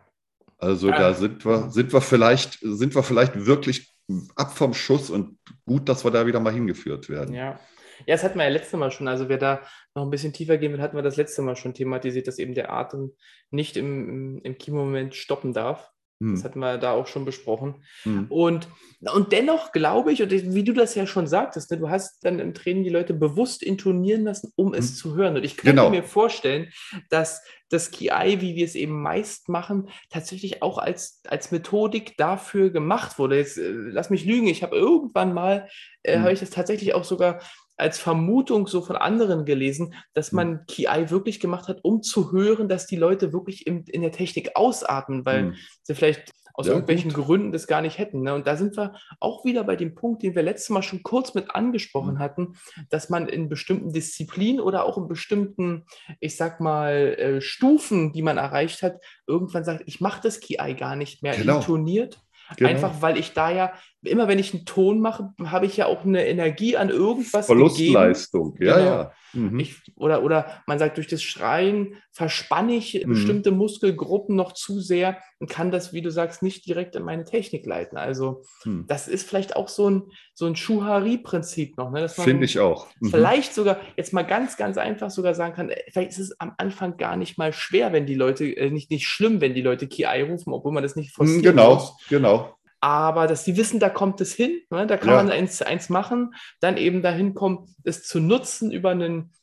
Also 0.57 0.89
ja. 0.89 0.97
da 0.97 1.13
sind 1.13 1.45
wir, 1.45 1.69
sind 1.69 1.93
wir 1.93 2.01
vielleicht, 2.01 2.59
sind 2.61 2.95
wir 2.95 3.03
vielleicht 3.03 3.45
wirklich 3.45 3.93
ab 4.35 4.55
vom 4.55 4.73
Schuss 4.73 5.09
und 5.09 5.37
gut, 5.65 5.89
dass 5.89 6.03
wir 6.03 6.11
da 6.11 6.25
wieder 6.25 6.39
mal 6.39 6.53
hingeführt 6.53 7.09
werden. 7.09 7.33
Ja. 7.33 7.59
Ja, 8.05 8.15
das 8.15 8.23
hatten 8.23 8.37
wir 8.37 8.43
ja 8.43 8.49
letztes 8.49 8.77
Mal 8.77 8.91
schon. 8.91 9.07
Also 9.07 9.29
wer 9.29 9.37
da 9.37 9.61
noch 9.95 10.03
ein 10.03 10.09
bisschen 10.09 10.33
tiefer 10.33 10.57
gehen 10.57 10.73
will, 10.73 10.81
hatten 10.81 10.97
wir 10.97 11.01
das 11.01 11.15
letzte 11.15 11.41
Mal 11.41 11.55
schon 11.55 11.73
thematisiert, 11.73 12.27
dass 12.27 12.39
eben 12.39 12.53
der 12.53 12.71
Atem 12.71 13.15
nicht 13.51 13.77
im, 13.77 14.09
im, 14.09 14.41
im 14.43 14.57
Kiemoment 14.57 15.15
stoppen 15.15 15.53
darf. 15.53 15.91
Das 16.19 16.39
hm. 16.39 16.43
hatten 16.45 16.59
wir 16.59 16.77
da 16.77 16.93
auch 16.93 17.07
schon 17.07 17.25
besprochen. 17.25 17.83
Hm. 18.03 18.27
Und, 18.29 18.69
und 19.13 19.33
dennoch 19.33 19.73
glaube 19.73 20.13
ich, 20.13 20.23
und 20.23 20.31
wie 20.31 20.63
du 20.63 20.71
das 20.71 20.95
ja 20.95 21.05
schon 21.07 21.27
sagtest, 21.27 21.71
ne, 21.71 21.77
du 21.77 21.89
hast 21.89 22.23
dann 22.23 22.39
im 22.39 22.53
Training 22.53 22.85
die 22.85 22.89
Leute 22.89 23.13
bewusst 23.13 23.61
intonieren 23.61 24.23
lassen, 24.23 24.53
um 24.55 24.67
hm. 24.67 24.79
es 24.79 24.95
zu 24.95 25.15
hören. 25.15 25.35
Und 25.35 25.43
ich 25.43 25.57
könnte 25.57 25.75
genau. 25.75 25.89
mir 25.89 26.03
vorstellen, 26.03 26.71
dass 27.09 27.43
das 27.69 27.91
KI, 27.91 28.39
wie 28.39 28.55
wir 28.55 28.63
es 28.63 28.75
eben 28.75 29.01
meist 29.01 29.49
machen, 29.49 29.89
tatsächlich 30.09 30.61
auch 30.61 30.77
als, 30.77 31.21
als 31.27 31.51
Methodik 31.51 32.15
dafür 32.15 32.69
gemacht 32.69 33.19
wurde. 33.19 33.37
Jetzt 33.37 33.57
äh, 33.57 33.71
lass 33.71 34.09
mich 34.09 34.23
lügen, 34.23 34.47
ich 34.47 34.63
habe 34.63 34.77
irgendwann 34.77 35.33
mal, 35.33 35.67
äh, 36.03 36.15
hm. 36.15 36.21
habe 36.21 36.31
ich 36.31 36.39
das 36.39 36.49
tatsächlich 36.49 36.93
auch 36.93 37.03
sogar 37.03 37.41
als 37.77 37.99
Vermutung 37.99 38.67
so 38.67 38.81
von 38.81 38.95
anderen 38.95 39.45
gelesen, 39.45 39.93
dass 40.13 40.31
hm. 40.31 40.35
man 40.35 40.65
KI 40.67 41.09
wirklich 41.09 41.39
gemacht 41.39 41.67
hat, 41.67 41.79
um 41.83 42.01
zu 42.01 42.31
hören, 42.31 42.69
dass 42.69 42.87
die 42.87 42.95
Leute 42.97 43.33
wirklich 43.33 43.67
in, 43.67 43.83
in 43.83 44.01
der 44.01 44.11
Technik 44.11 44.51
ausatmen, 44.55 45.25
weil 45.25 45.43
mhm. 45.43 45.55
sie 45.83 45.95
vielleicht 45.95 46.31
aus 46.57 46.67
ja, 46.67 46.73
irgendwelchen 46.73 47.11
gut. 47.11 47.25
Gründen 47.25 47.51
das 47.51 47.67
gar 47.67 47.81
nicht 47.81 47.97
hätten. 47.97 48.21
Ne? 48.21 48.33
Und 48.33 48.47
da 48.47 48.55
sind 48.55 48.77
wir 48.77 48.95
auch 49.19 49.43
wieder 49.43 49.63
bei 49.63 49.75
dem 49.75 49.93
Punkt, 49.93 50.23
den 50.23 50.35
wir 50.35 50.43
letztes 50.43 50.69
Mal 50.69 50.83
schon 50.83 51.03
kurz 51.03 51.33
mit 51.33 51.51
angesprochen 51.53 52.15
mhm. 52.15 52.19
hatten, 52.19 52.53
dass 52.89 53.09
man 53.09 53.27
in 53.27 53.49
bestimmten 53.49 53.91
Disziplinen 53.91 54.61
oder 54.61 54.85
auch 54.85 54.97
in 54.97 55.07
bestimmten, 55.07 55.85
ich 56.19 56.37
sag 56.37 56.61
mal, 56.61 57.15
äh, 57.17 57.41
Stufen, 57.41 58.13
die 58.13 58.21
man 58.21 58.37
erreicht 58.37 58.83
hat, 58.83 59.01
irgendwann 59.27 59.65
sagt, 59.65 59.83
ich 59.85 59.99
mache 59.99 60.21
das 60.23 60.39
KI 60.39 60.75
gar 60.75 60.95
nicht 60.95 61.23
mehr 61.23 61.35
genau. 61.35 61.57
intoniert, 61.57 62.19
Genau. 62.57 62.69
Einfach 62.69 63.01
weil 63.01 63.17
ich 63.17 63.33
da 63.33 63.49
ja, 63.49 63.73
immer 64.07 64.27
wenn 64.27 64.39
ich 64.39 64.53
einen 64.53 64.65
Ton 64.65 64.99
mache, 64.99 65.33
habe 65.45 65.65
ich 65.65 65.77
ja 65.77 65.85
auch 65.85 66.05
eine 66.05 66.25
Energie 66.27 66.77
an 66.77 66.89
irgendwas. 66.89 67.45
Verlustleistung, 67.45 68.53
gegeben. 68.53 68.69
ja, 68.69 68.77
genau. 68.77 68.89
ja. 68.89 69.11
Mhm. 69.35 69.59
Ich, 69.59 69.81
oder, 69.95 70.23
oder 70.23 70.61
man 70.65 70.79
sagt, 70.79 70.97
durch 70.97 71.07
das 71.07 71.21
Schreien 71.21 71.95
verspanne 72.11 72.75
ich 72.75 73.05
mhm. 73.05 73.09
bestimmte 73.09 73.51
Muskelgruppen 73.51 74.35
noch 74.35 74.53
zu 74.53 74.79
sehr 74.79 75.17
und 75.39 75.49
kann 75.49 75.71
das, 75.71 75.93
wie 75.93 76.01
du 76.01 76.09
sagst, 76.09 76.41
nicht 76.41 76.65
direkt 76.65 76.95
in 76.95 77.03
meine 77.03 77.25
Technik 77.25 77.65
leiten. 77.65 77.97
Also, 77.97 78.43
mhm. 78.63 78.85
das 78.87 79.07
ist 79.07 79.27
vielleicht 79.27 79.55
auch 79.55 79.67
so 79.67 79.89
ein, 79.89 80.03
so 80.33 80.45
ein 80.45 80.55
Schuhari-Prinzip 80.55 81.77
noch. 81.77 81.91
Ne? 81.91 82.07
Finde 82.09 82.45
ich 82.45 82.59
auch. 82.59 82.87
Mhm. 82.99 83.09
Vielleicht 83.09 83.53
sogar, 83.53 83.79
jetzt 83.97 84.13
mal 84.13 84.23
ganz, 84.23 84.57
ganz 84.57 84.77
einfach 84.77 85.09
sogar 85.09 85.33
sagen 85.33 85.53
kann, 85.53 85.69
äh, 85.69 85.81
vielleicht 85.91 86.11
ist 86.11 86.19
es 86.19 86.39
am 86.39 86.53
Anfang 86.57 86.97
gar 86.97 87.17
nicht 87.17 87.37
mal 87.37 87.53
schwer, 87.53 87.93
wenn 87.93 88.05
die 88.05 88.15
Leute, 88.15 88.45
äh, 88.45 88.69
nicht, 88.69 88.89
nicht 88.89 89.07
schlimm, 89.07 89.41
wenn 89.41 89.53
die 89.53 89.61
Leute 89.61 89.87
KI 89.87 90.21
rufen, 90.21 90.53
obwohl 90.53 90.71
man 90.71 90.83
das 90.83 90.95
nicht 90.95 91.09
mhm, 91.09 91.25
forciert. 91.25 91.43
Genau, 91.43 91.75
muss. 91.75 91.93
genau 92.09 92.55
aber 92.85 93.25
dass 93.25 93.43
sie 93.43 93.57
wissen, 93.57 93.79
da 93.79 93.89
kommt 93.89 94.21
es 94.21 94.35
hin, 94.35 94.61
ne? 94.69 94.85
da 94.85 94.95
kann 94.97 95.09
ja. 95.09 95.15
man 95.15 95.31
eins, 95.31 95.59
eins 95.63 95.89
machen, 95.89 96.35
dann 96.59 96.77
eben 96.77 97.01
dahin 97.01 97.33
kommen, 97.33 97.73
es 97.83 98.03
zu 98.03 98.19
nutzen 98.19 98.71
über 98.71 98.91
einen 98.91 99.33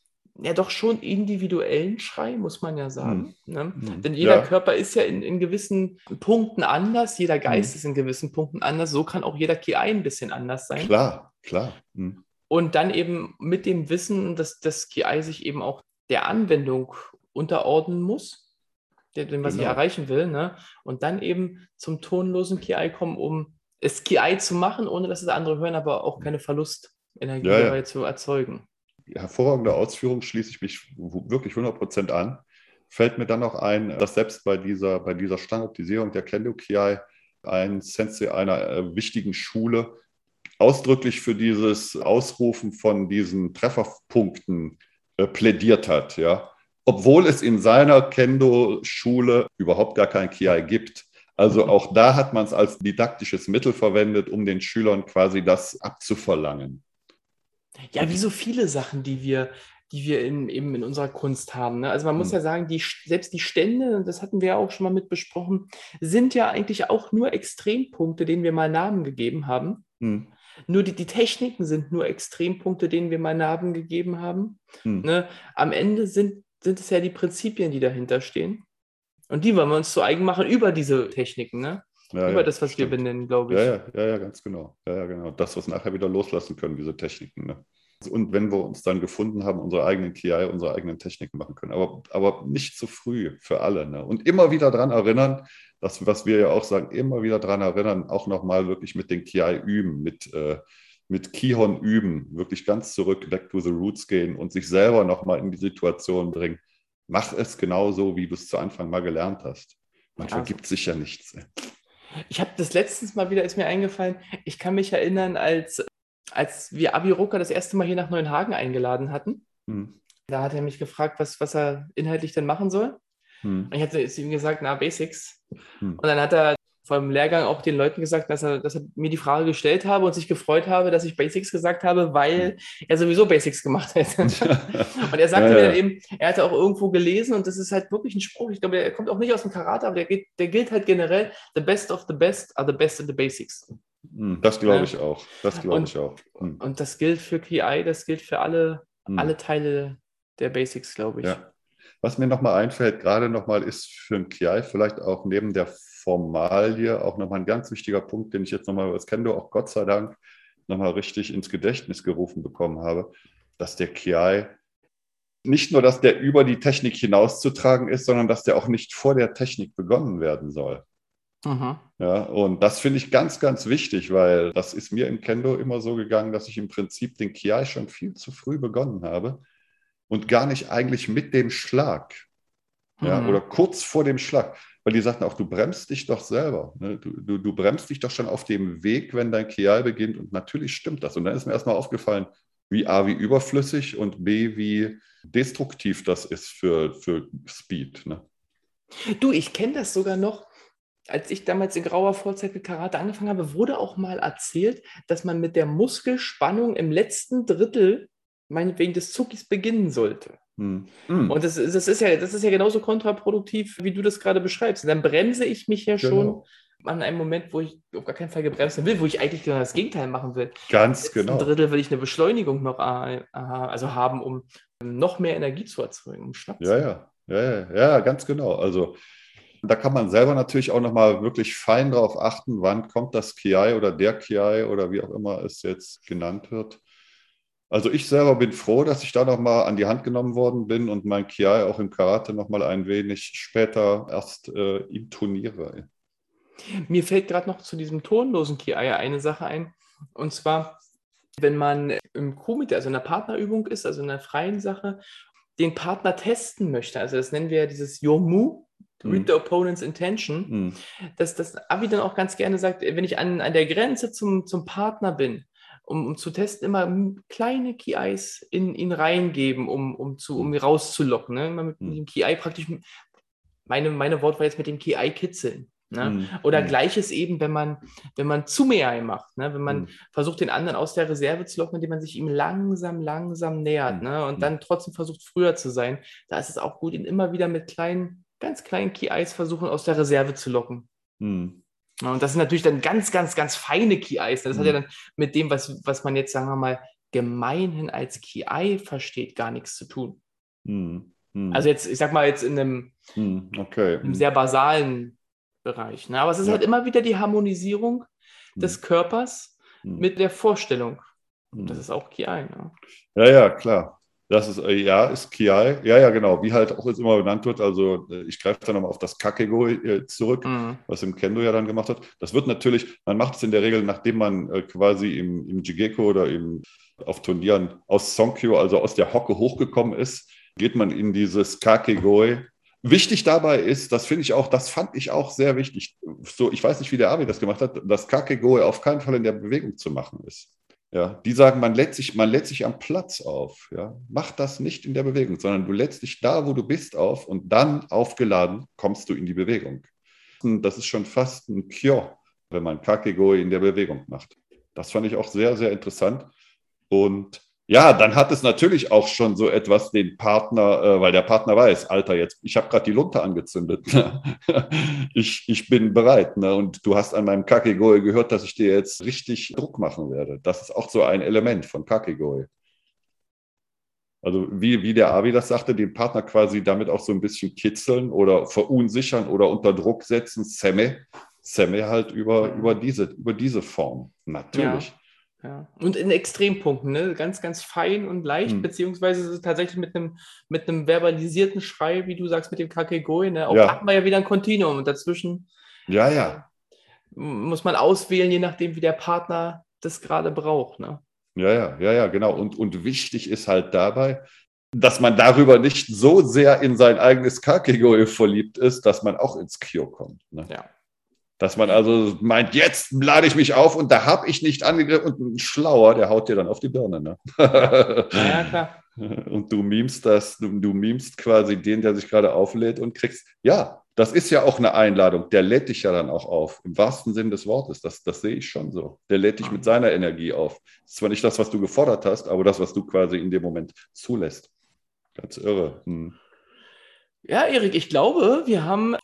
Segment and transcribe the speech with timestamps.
[0.40, 3.34] ja doch schon individuellen Schrei, muss man ja sagen.
[3.46, 3.52] Mhm.
[3.52, 3.64] Ne?
[3.64, 4.02] Mhm.
[4.02, 4.42] Denn jeder ja.
[4.42, 7.78] Körper ist ja in, in gewissen Punkten anders, jeder Geist mhm.
[7.78, 10.86] ist in gewissen Punkten anders, so kann auch jeder KI ein bisschen anders sein.
[10.86, 11.72] Klar, klar.
[11.94, 12.22] Mhm.
[12.46, 16.94] Und dann eben mit dem Wissen, dass das KI sich eben auch der Anwendung
[17.32, 18.41] unterordnen muss
[19.16, 19.64] dem, was genau.
[19.64, 20.56] ich erreichen will, ne?
[20.84, 25.28] und dann eben zum tonlosen KI kommen, um es KI zu machen, ohne dass es
[25.28, 27.84] andere hören, aber auch keine Verlustenergie ja, dabei ja.
[27.84, 28.66] zu erzeugen.
[29.14, 32.38] Hervorragende Ausführung schließe ich mich wirklich 100% an.
[32.88, 36.98] Fällt mir dann noch ein, dass selbst bei dieser, bei dieser Standardisierung der Kendo KI
[37.42, 39.96] ein Sensei einer äh, wichtigen Schule
[40.58, 44.78] ausdrücklich für dieses Ausrufen von diesen Trefferpunkten
[45.16, 46.16] äh, plädiert hat.
[46.16, 46.51] Ja?
[46.84, 51.04] Obwohl es in seiner Kendo-Schule überhaupt gar kein KI gibt.
[51.36, 55.80] Also auch da hat man es als didaktisches Mittel verwendet, um den Schülern quasi das
[55.80, 56.82] abzuverlangen.
[57.92, 59.50] Ja, wie so viele Sachen, die wir,
[59.92, 61.80] die wir in, eben in unserer Kunst haben.
[61.80, 61.90] Ne?
[61.90, 62.34] Also man muss hm.
[62.34, 65.68] ja sagen, die, selbst die Stände, das hatten wir ja auch schon mal mit besprochen,
[66.00, 69.84] sind ja eigentlich auch nur Extrempunkte, denen wir mal Namen gegeben haben.
[70.00, 70.28] Hm.
[70.66, 74.58] Nur die, die Techniken sind nur Extrempunkte, denen wir mal Namen gegeben haben.
[74.82, 75.00] Hm.
[75.00, 75.28] Ne?
[75.54, 78.64] Am Ende sind sind es ja die Prinzipien, die dahinter stehen.
[79.28, 81.82] Und die wollen wir uns zu eigen machen über diese Techniken, ne?
[82.12, 82.90] Ja, über ja, das, was stimmt.
[82.90, 83.60] wir benennen, glaube ich.
[83.60, 84.76] Ja, ja, ja, ja, ganz genau.
[84.86, 85.30] Ja, ja, genau.
[85.30, 87.46] Das, was nachher wieder loslassen können, diese Techniken.
[87.46, 87.64] Ne?
[88.10, 91.72] Und wenn wir uns dann gefunden haben, unsere eigenen KI, unsere eigenen Techniken machen können.
[91.72, 93.86] Aber, aber nicht zu früh für alle.
[93.86, 94.04] Ne?
[94.04, 95.46] Und immer wieder daran erinnern,
[95.80, 99.24] das, was wir ja auch sagen, immer wieder daran erinnern, auch nochmal wirklich mit den
[99.24, 100.58] KI üben, mit, äh,
[101.12, 105.40] mit Kihon üben, wirklich ganz zurück, back to the roots gehen und sich selber nochmal
[105.40, 106.58] in die Situation bringen.
[107.06, 109.76] Mach es genauso, wie du es zu Anfang mal gelernt hast.
[110.16, 110.36] Man ja.
[110.36, 111.36] vergibt sich ja nichts.
[112.30, 115.84] Ich habe das letztens mal wieder, ist mir eingefallen, ich kann mich erinnern, als,
[116.30, 119.44] als wir Abi Rucker das erste Mal hier nach Neuenhagen eingeladen hatten.
[119.66, 120.00] Hm.
[120.28, 122.96] Da hat er mich gefragt, was, was er inhaltlich denn machen soll.
[123.42, 123.66] Hm.
[123.66, 125.44] Und ich hatte ihm gesagt, na, Basics.
[125.80, 125.98] Hm.
[125.98, 128.82] Und dann hat er vor dem Lehrgang auch den Leuten gesagt, dass er, dass er
[128.96, 132.56] mir die Frage gestellt habe und sich gefreut habe, dass ich Basics gesagt habe, weil
[132.88, 134.22] er sowieso Basics gemacht hätte.
[135.12, 137.70] und er sagte ja, mir dann eben, er hatte auch irgendwo gelesen und das ist
[137.70, 138.50] halt wirklich ein Spruch.
[138.50, 140.86] Ich glaube, er kommt auch nicht aus dem Karate, aber der, geht, der gilt halt
[140.86, 143.72] generell, the best of the best are the best in the basics.
[144.16, 145.24] Hm, das glaube ich auch.
[145.42, 146.16] Das glaube ich auch.
[146.40, 146.56] Mhm.
[146.56, 149.18] Und das gilt für KI, das gilt für alle, mhm.
[149.18, 149.98] alle Teile
[150.40, 151.26] der Basics, glaube ich.
[151.26, 151.52] Ja.
[152.00, 157.02] Was mir nochmal einfällt, gerade nochmal ist für ein KI vielleicht auch neben der Formalie
[157.02, 159.68] auch nochmal ein ganz wichtiger Punkt, den ich jetzt nochmal, das kennen du auch Gott
[159.68, 160.16] sei Dank,
[160.66, 163.12] nochmal richtig ins Gedächtnis gerufen bekommen habe,
[163.58, 164.46] dass der KI
[165.44, 169.14] nicht nur, dass der über die Technik hinauszutragen ist, sondern dass der auch nicht vor
[169.14, 170.84] der Technik begonnen werden soll.
[171.44, 171.76] Mhm.
[171.98, 175.80] Ja, und das finde ich ganz, ganz wichtig, weil das ist mir im Kendo immer
[175.80, 179.40] so gegangen, dass ich im Prinzip den Kiai schon viel zu früh begonnen habe
[180.08, 182.14] und gar nicht eigentlich mit dem Schlag.
[183.00, 183.28] Ja, mhm.
[183.28, 184.56] Oder kurz vor dem Schlag.
[184.84, 186.74] Weil die sagten auch, du bremst dich doch selber.
[186.78, 186.98] Ne?
[186.98, 190.16] Du, du, du, bremst dich doch schon auf dem Weg, wenn dein Kiai beginnt.
[190.18, 191.16] Und natürlich stimmt das.
[191.16, 192.26] Und dann ist mir erstmal aufgefallen,
[192.68, 198.06] wie A, wie überflüssig und B, wie destruktiv das ist für, für Speed.
[198.06, 198.26] Ne?
[199.20, 200.46] Du, ich kenne das sogar noch.
[201.08, 205.24] Als ich damals in grauer Vorzeit mit Karate angefangen habe, wurde auch mal erzählt, dass
[205.24, 208.08] man mit der Muskelspannung im letzten Drittel
[208.48, 210.38] meinetwegen des Zuckis beginnen sollte.
[210.58, 210.86] Hm.
[211.06, 211.30] Hm.
[211.30, 214.84] Und das, das, ist ja, das ist ja genauso kontraproduktiv, wie du das gerade beschreibst.
[214.84, 216.10] Und dann bremse ich mich ja genau.
[216.10, 216.42] schon
[216.84, 219.58] an einem Moment, wo ich auf gar keinen Fall gebremst will, wo ich eigentlich genau
[219.58, 220.50] das Gegenteil machen will.
[220.68, 221.34] Ganz genau.
[221.34, 224.42] Ein Drittel will ich eine Beschleunigung noch äh, also haben, um
[224.82, 228.56] noch mehr Energie zu erzeugen, um Schnapp ja, ja, ja, ja, ja, ganz genau.
[228.56, 228.96] Also
[229.62, 233.74] da kann man selber natürlich auch nochmal wirklich fein darauf achten, wann kommt das KI
[233.76, 236.80] oder der KI oder wie auch immer es jetzt genannt wird.
[237.72, 240.90] Also ich selber bin froh, dass ich da nochmal an die Hand genommen worden bin
[240.90, 245.88] und mein Kiai auch im Karate nochmal ein wenig später erst äh, intoniere.
[246.88, 249.72] Mir fällt gerade noch zu diesem tonlosen Kiai eine Sache ein.
[250.12, 250.80] Und zwar,
[251.40, 255.00] wenn man im Kumite, also in einer Partnerübung ist, also in einer freien Sache,
[255.58, 257.00] den Partner testen möchte.
[257.00, 258.66] Also das nennen wir ja dieses Yomu,
[259.02, 260.76] Read the opponent's intention, mm.
[261.16, 264.46] dass das Avi dann auch ganz gerne sagt, wenn ich an, an der Grenze zum,
[264.46, 265.44] zum Partner bin,
[265.84, 271.34] um, um zu testen, immer kleine Key-Eyes in ihn reingeben, um, um, zu, um rauszulocken.
[271.34, 271.48] Ne?
[271.48, 271.94] Immer mit mhm.
[271.94, 272.66] dem Key-Eye praktisch,
[273.64, 275.70] meine, meine Wort war jetzt mit dem Key-Eye kitzeln.
[275.92, 276.10] Ne?
[276.10, 276.28] Mhm.
[276.42, 276.66] Oder mhm.
[276.66, 277.76] gleiches eben, wenn man,
[278.16, 279.52] wenn man zu mehr macht, ne?
[279.52, 279.88] wenn man mhm.
[280.10, 284.02] versucht, den anderen aus der Reserve zu locken, indem man sich ihm langsam, langsam nähert
[284.02, 284.08] mhm.
[284.08, 284.26] ne?
[284.26, 284.40] und mhm.
[284.40, 285.98] dann trotzdem versucht, früher zu sein.
[286.28, 289.84] Da ist es auch gut, ihn immer wieder mit kleinen, ganz kleinen Key-Eyes versuchen, aus
[289.84, 290.88] der Reserve zu locken.
[291.18, 291.61] Mhm.
[292.10, 294.42] Und das sind natürlich dann ganz, ganz, ganz feine Key-Eyes.
[294.42, 294.60] Das mhm.
[294.60, 294.82] hat ja mhm.
[294.82, 296.80] dann mit dem, was, was man jetzt, sagen wir mal,
[297.12, 300.20] gemeinhin als Key-Eye versteht, gar nichts zu tun.
[300.64, 301.12] Mhm.
[301.32, 301.52] Mhm.
[301.52, 303.50] Also jetzt, ich sag mal, jetzt in einem, mhm.
[303.58, 303.98] okay.
[303.98, 305.18] einem sehr basalen
[305.62, 306.08] Bereich.
[306.08, 306.20] Ne?
[306.20, 306.52] Aber es ist ja.
[306.52, 308.04] halt immer wieder die Harmonisierung
[308.54, 308.82] des.
[308.82, 311.00] Körpers mit der Vorstellung.
[311.52, 312.44] Das ist auch Key-Eye.
[312.44, 312.70] Ne?
[313.14, 314.01] Ja, ja, klar.
[314.32, 315.78] Das ist, äh, ja, ist Kiai.
[315.84, 316.42] Ja, ja, genau.
[316.42, 317.60] Wie halt auch jetzt immer benannt wird.
[317.60, 320.78] Also, äh, ich greife dann nochmal auf das Kakego äh, zurück, mhm.
[320.86, 322.00] was im Kendo ja dann gemacht hat.
[322.18, 326.04] Das wird natürlich, man macht es in der Regel, nachdem man quasi im, im Jigeko
[326.04, 326.62] oder im,
[327.04, 332.38] auf Turnieren aus Sonkyo, also aus der Hocke hochgekommen ist, geht man in dieses Kakegoi.
[332.82, 335.98] Wichtig dabei ist, das finde ich auch, das fand ich auch sehr wichtig.
[336.24, 339.16] So, ich weiß nicht, wie der Abi das gemacht hat, dass Kakegoi auf keinen Fall
[339.16, 340.48] in der Bewegung zu machen ist.
[340.94, 343.70] Ja, die sagen, man lädt sich, man lädt sich am Platz auf.
[343.74, 346.96] Ja, mach das nicht in der Bewegung, sondern du lädst dich da, wo du bist,
[346.96, 349.82] auf und dann aufgeladen kommst du in die Bewegung.
[350.42, 352.10] Das ist schon fast ein Kyo,
[352.50, 354.36] wenn man Kakegoi in der Bewegung macht.
[354.74, 356.26] Das fand ich auch sehr, sehr interessant.
[356.88, 357.40] Und
[357.72, 361.56] ja, dann hat es natürlich auch schon so etwas den Partner, äh, weil der Partner
[361.56, 363.86] weiß, Alter, jetzt, ich habe gerade die Lunte angezündet.
[365.14, 366.36] ich, ich bin bereit.
[366.36, 366.54] Ne?
[366.54, 370.38] Und du hast an meinem Kakegoi gehört, dass ich dir jetzt richtig Druck machen werde.
[370.42, 372.44] Das ist auch so ein Element von Kakegoi.
[374.20, 377.54] Also wie, wie der Avi das sagte, den Partner quasi damit auch so ein bisschen
[377.54, 380.44] kitzeln oder verunsichern oder unter Druck setzen.
[380.44, 381.06] Semme,
[381.40, 384.12] Semme halt über, über, diese, über diese Form.
[384.26, 384.88] Natürlich.
[384.88, 385.01] Ja.
[385.42, 385.66] Ja.
[385.80, 387.14] Und in Extrempunkten, ne?
[387.14, 388.62] ganz, ganz fein und leicht, hm.
[388.62, 393.30] beziehungsweise tatsächlich mit einem, mit einem verbalisierten Schrei, wie du sagst, mit dem Kakegoi.
[393.30, 393.48] Ne?
[393.48, 393.70] Auch ja.
[393.70, 395.48] hat man ja wieder ein Kontinuum und dazwischen
[395.88, 396.48] ja, ja.
[397.10, 400.78] muss man auswählen, je nachdem, wie der Partner das gerade braucht.
[400.78, 401.00] Ne?
[401.34, 402.32] Ja, ja, ja, ja, genau.
[402.34, 404.22] Und, und wichtig ist halt dabei,
[404.74, 409.36] dass man darüber nicht so sehr in sein eigenes Kakegoi verliebt ist, dass man auch
[409.36, 410.22] ins Kyo kommt.
[410.30, 410.46] Ne?
[410.48, 410.64] Ja.
[411.42, 415.12] Dass man also meint, jetzt lade ich mich auf und da habe ich nicht angegriffen
[415.12, 417.00] und ein Schlauer, der haut dir dann auf die Birne.
[417.00, 417.18] Ne?
[417.36, 418.76] Ja, ja klar.
[418.96, 423.26] Und du memst das, du, du memst quasi den, der sich gerade auflädt und kriegst,
[423.42, 425.30] ja, das ist ja auch eine Einladung.
[425.30, 427.80] Der lädt dich ja dann auch auf, im wahrsten Sinn des Wortes.
[427.80, 429.00] Das, das sehe ich schon so.
[429.10, 430.60] Der lädt dich mit seiner Energie auf.
[430.82, 433.32] Das ist zwar nicht das, was du gefordert hast, aber das, was du quasi in
[433.32, 434.50] dem Moment zulässt.
[435.14, 435.80] Ganz irre.
[435.86, 436.14] Hm.
[437.22, 438.94] Ja, Erik, ich glaube, wir haben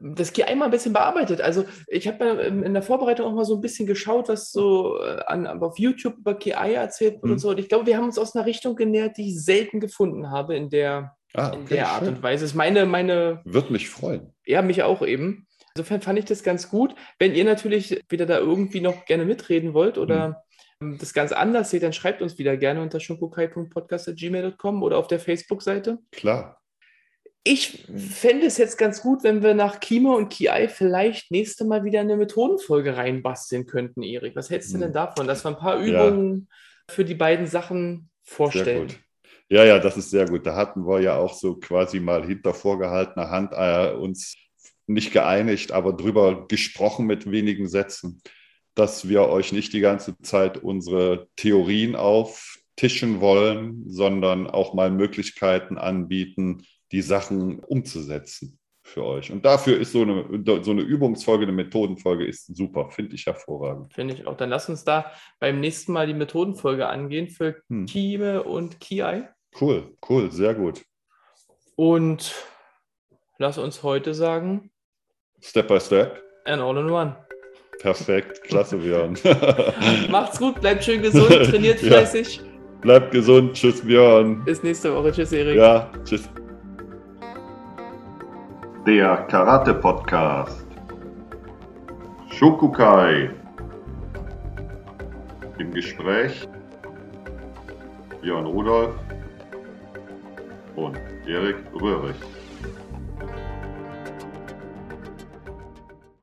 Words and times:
das 0.00 0.32
GI 0.32 0.54
mal 0.54 0.66
ein 0.66 0.70
bisschen 0.70 0.92
bearbeitet. 0.92 1.40
Also 1.40 1.64
ich 1.86 2.08
habe 2.08 2.24
in 2.24 2.72
der 2.72 2.82
Vorbereitung 2.82 3.26
auch 3.26 3.34
mal 3.34 3.44
so 3.44 3.54
ein 3.54 3.60
bisschen 3.60 3.86
geschaut, 3.86 4.28
was 4.28 4.52
so 4.52 4.98
äh, 5.00 5.22
an, 5.26 5.46
auf 5.46 5.78
YouTube 5.78 6.18
über 6.18 6.34
KI 6.34 6.74
erzählt 6.74 7.14
wird 7.14 7.24
mhm. 7.24 7.32
und 7.32 7.38
so. 7.38 7.50
Und 7.50 7.60
ich 7.60 7.68
glaube, 7.68 7.86
wir 7.86 7.96
haben 7.96 8.04
uns 8.04 8.18
aus 8.18 8.34
einer 8.34 8.46
Richtung 8.46 8.76
genähert, 8.76 9.16
die 9.16 9.30
ich 9.30 9.44
selten 9.44 9.80
gefunden 9.80 10.30
habe 10.30 10.56
in 10.56 10.70
der, 10.70 11.16
ah, 11.34 11.48
okay, 11.48 11.58
in 11.60 11.66
der 11.66 11.88
Art 11.88 12.06
und 12.06 12.22
Weise. 12.22 12.44
Das 12.44 12.52
ist 12.52 12.56
meine, 12.56 12.86
meine. 12.86 13.40
Wird 13.44 13.70
mich 13.70 13.88
freuen. 13.90 14.32
Ja, 14.46 14.62
mich 14.62 14.82
auch 14.82 15.02
eben. 15.02 15.46
Insofern 15.74 16.02
fand 16.02 16.18
ich 16.18 16.24
das 16.26 16.42
ganz 16.42 16.68
gut. 16.68 16.94
Wenn 17.18 17.34
ihr 17.34 17.44
natürlich 17.44 18.02
wieder 18.08 18.26
da 18.26 18.38
irgendwie 18.38 18.80
noch 18.80 19.04
gerne 19.06 19.24
mitreden 19.24 19.74
wollt 19.74 19.98
oder 19.98 20.44
mhm. 20.80 20.98
das 20.98 21.14
ganz 21.14 21.32
anders 21.32 21.70
seht, 21.70 21.82
dann 21.82 21.92
schreibt 21.92 22.22
uns 22.22 22.38
wieder 22.38 22.56
gerne 22.56 22.82
unter 22.82 23.00
shunkokai.podcast.gmail.com 23.00 24.82
oder 24.82 24.98
auf 24.98 25.08
der 25.08 25.20
Facebook-Seite. 25.20 25.98
Klar. 26.10 26.61
Ich 27.44 27.86
fände 27.96 28.46
es 28.46 28.56
jetzt 28.56 28.78
ganz 28.78 29.02
gut, 29.02 29.24
wenn 29.24 29.42
wir 29.42 29.54
nach 29.54 29.80
Kima 29.80 30.14
und 30.14 30.28
KI 30.28 30.68
vielleicht 30.68 31.32
nächste 31.32 31.64
Mal 31.64 31.82
wieder 31.82 32.00
eine 32.00 32.16
Methodenfolge 32.16 32.96
reinbasteln 32.96 33.66
könnten, 33.66 34.02
Erik. 34.02 34.36
Was 34.36 34.48
hältst 34.48 34.72
du 34.72 34.78
denn 34.78 34.88
hm. 34.88 34.94
davon, 34.94 35.26
dass 35.26 35.44
wir 35.44 35.50
ein 35.50 35.58
paar 35.58 35.78
Übungen 35.78 36.48
ja. 36.48 36.94
für 36.94 37.04
die 37.04 37.16
beiden 37.16 37.46
Sachen 37.46 38.10
vorstellen? 38.22 38.92
Ja, 39.48 39.64
ja, 39.64 39.80
das 39.80 39.96
ist 39.96 40.10
sehr 40.10 40.26
gut. 40.26 40.46
Da 40.46 40.54
hatten 40.54 40.86
wir 40.86 41.00
ja 41.00 41.16
auch 41.16 41.34
so 41.34 41.56
quasi 41.56 41.98
mal 41.98 42.24
hinter 42.24 42.54
vorgehaltener 42.54 43.28
Hand 43.28 43.52
äh, 43.52 43.92
uns 43.92 44.36
nicht 44.86 45.12
geeinigt, 45.12 45.72
aber 45.72 45.92
drüber 45.92 46.46
gesprochen 46.46 47.06
mit 47.06 47.30
wenigen 47.30 47.68
Sätzen, 47.68 48.22
dass 48.74 49.08
wir 49.08 49.28
euch 49.28 49.52
nicht 49.52 49.72
die 49.72 49.80
ganze 49.80 50.16
Zeit 50.22 50.58
unsere 50.58 51.28
Theorien 51.36 51.96
auftischen 52.82 53.20
wollen, 53.20 53.84
sondern 53.86 54.48
auch 54.48 54.74
mal 54.74 54.90
Möglichkeiten 54.90 55.78
anbieten, 55.78 56.64
die 56.90 57.00
Sachen 57.00 57.60
umzusetzen 57.60 58.58
für 58.82 59.04
euch. 59.04 59.30
Und 59.30 59.44
dafür 59.44 59.78
ist 59.78 59.92
so 59.92 60.02
eine, 60.02 60.24
so 60.62 60.72
eine 60.72 60.82
Übungsfolge, 60.82 61.44
eine 61.44 61.52
Methodenfolge 61.52 62.26
ist 62.26 62.56
super, 62.56 62.90
finde 62.90 63.14
ich 63.14 63.26
hervorragend. 63.26 63.94
Finde 63.94 64.14
ich 64.14 64.26
auch. 64.26 64.36
Dann 64.36 64.50
lass 64.50 64.68
uns 64.68 64.82
da 64.82 65.12
beim 65.38 65.60
nächsten 65.60 65.92
Mal 65.92 66.08
die 66.08 66.14
Methodenfolge 66.14 66.88
angehen 66.88 67.28
für 67.28 67.62
hm. 67.68 67.86
Kime 67.86 68.42
und 68.42 68.80
Kiai. 68.80 69.28
Cool, 69.60 69.96
cool, 70.08 70.32
sehr 70.32 70.54
gut. 70.54 70.82
Und 71.76 72.34
lass 73.38 73.58
uns 73.58 73.84
heute 73.84 74.12
sagen: 74.12 74.72
Step 75.40 75.68
by 75.68 75.78
Step. 75.78 76.20
And 76.46 76.60
all 76.60 76.76
in 76.78 76.90
one. 76.90 77.16
Perfekt, 77.78 78.42
klasse, 78.42 78.76
Björn. 78.78 79.16
Macht's 80.10 80.38
gut, 80.38 80.60
bleibt 80.60 80.82
schön 80.82 81.00
gesund, 81.00 81.28
trainiert 81.28 81.78
fleißig. 81.78 82.38
Ja. 82.38 82.51
Bleibt 82.82 83.12
gesund, 83.12 83.54
tschüss, 83.54 83.80
Björn. 83.80 84.44
Bis 84.44 84.60
nächste 84.64 84.92
Woche, 84.92 85.12
tschüss, 85.12 85.32
Erik. 85.32 85.56
Ja, 85.56 85.88
tschüss. 86.04 86.28
Der 88.84 89.16
Karate 89.30 89.72
Podcast. 89.72 90.66
Shokukai. 92.28 93.30
Im 95.58 95.72
Gespräch 95.72 96.48
Björn 98.20 98.46
Rudolf 98.46 98.94
und 100.74 100.96
Erik 101.28 101.56
Röhrig. 101.80 102.16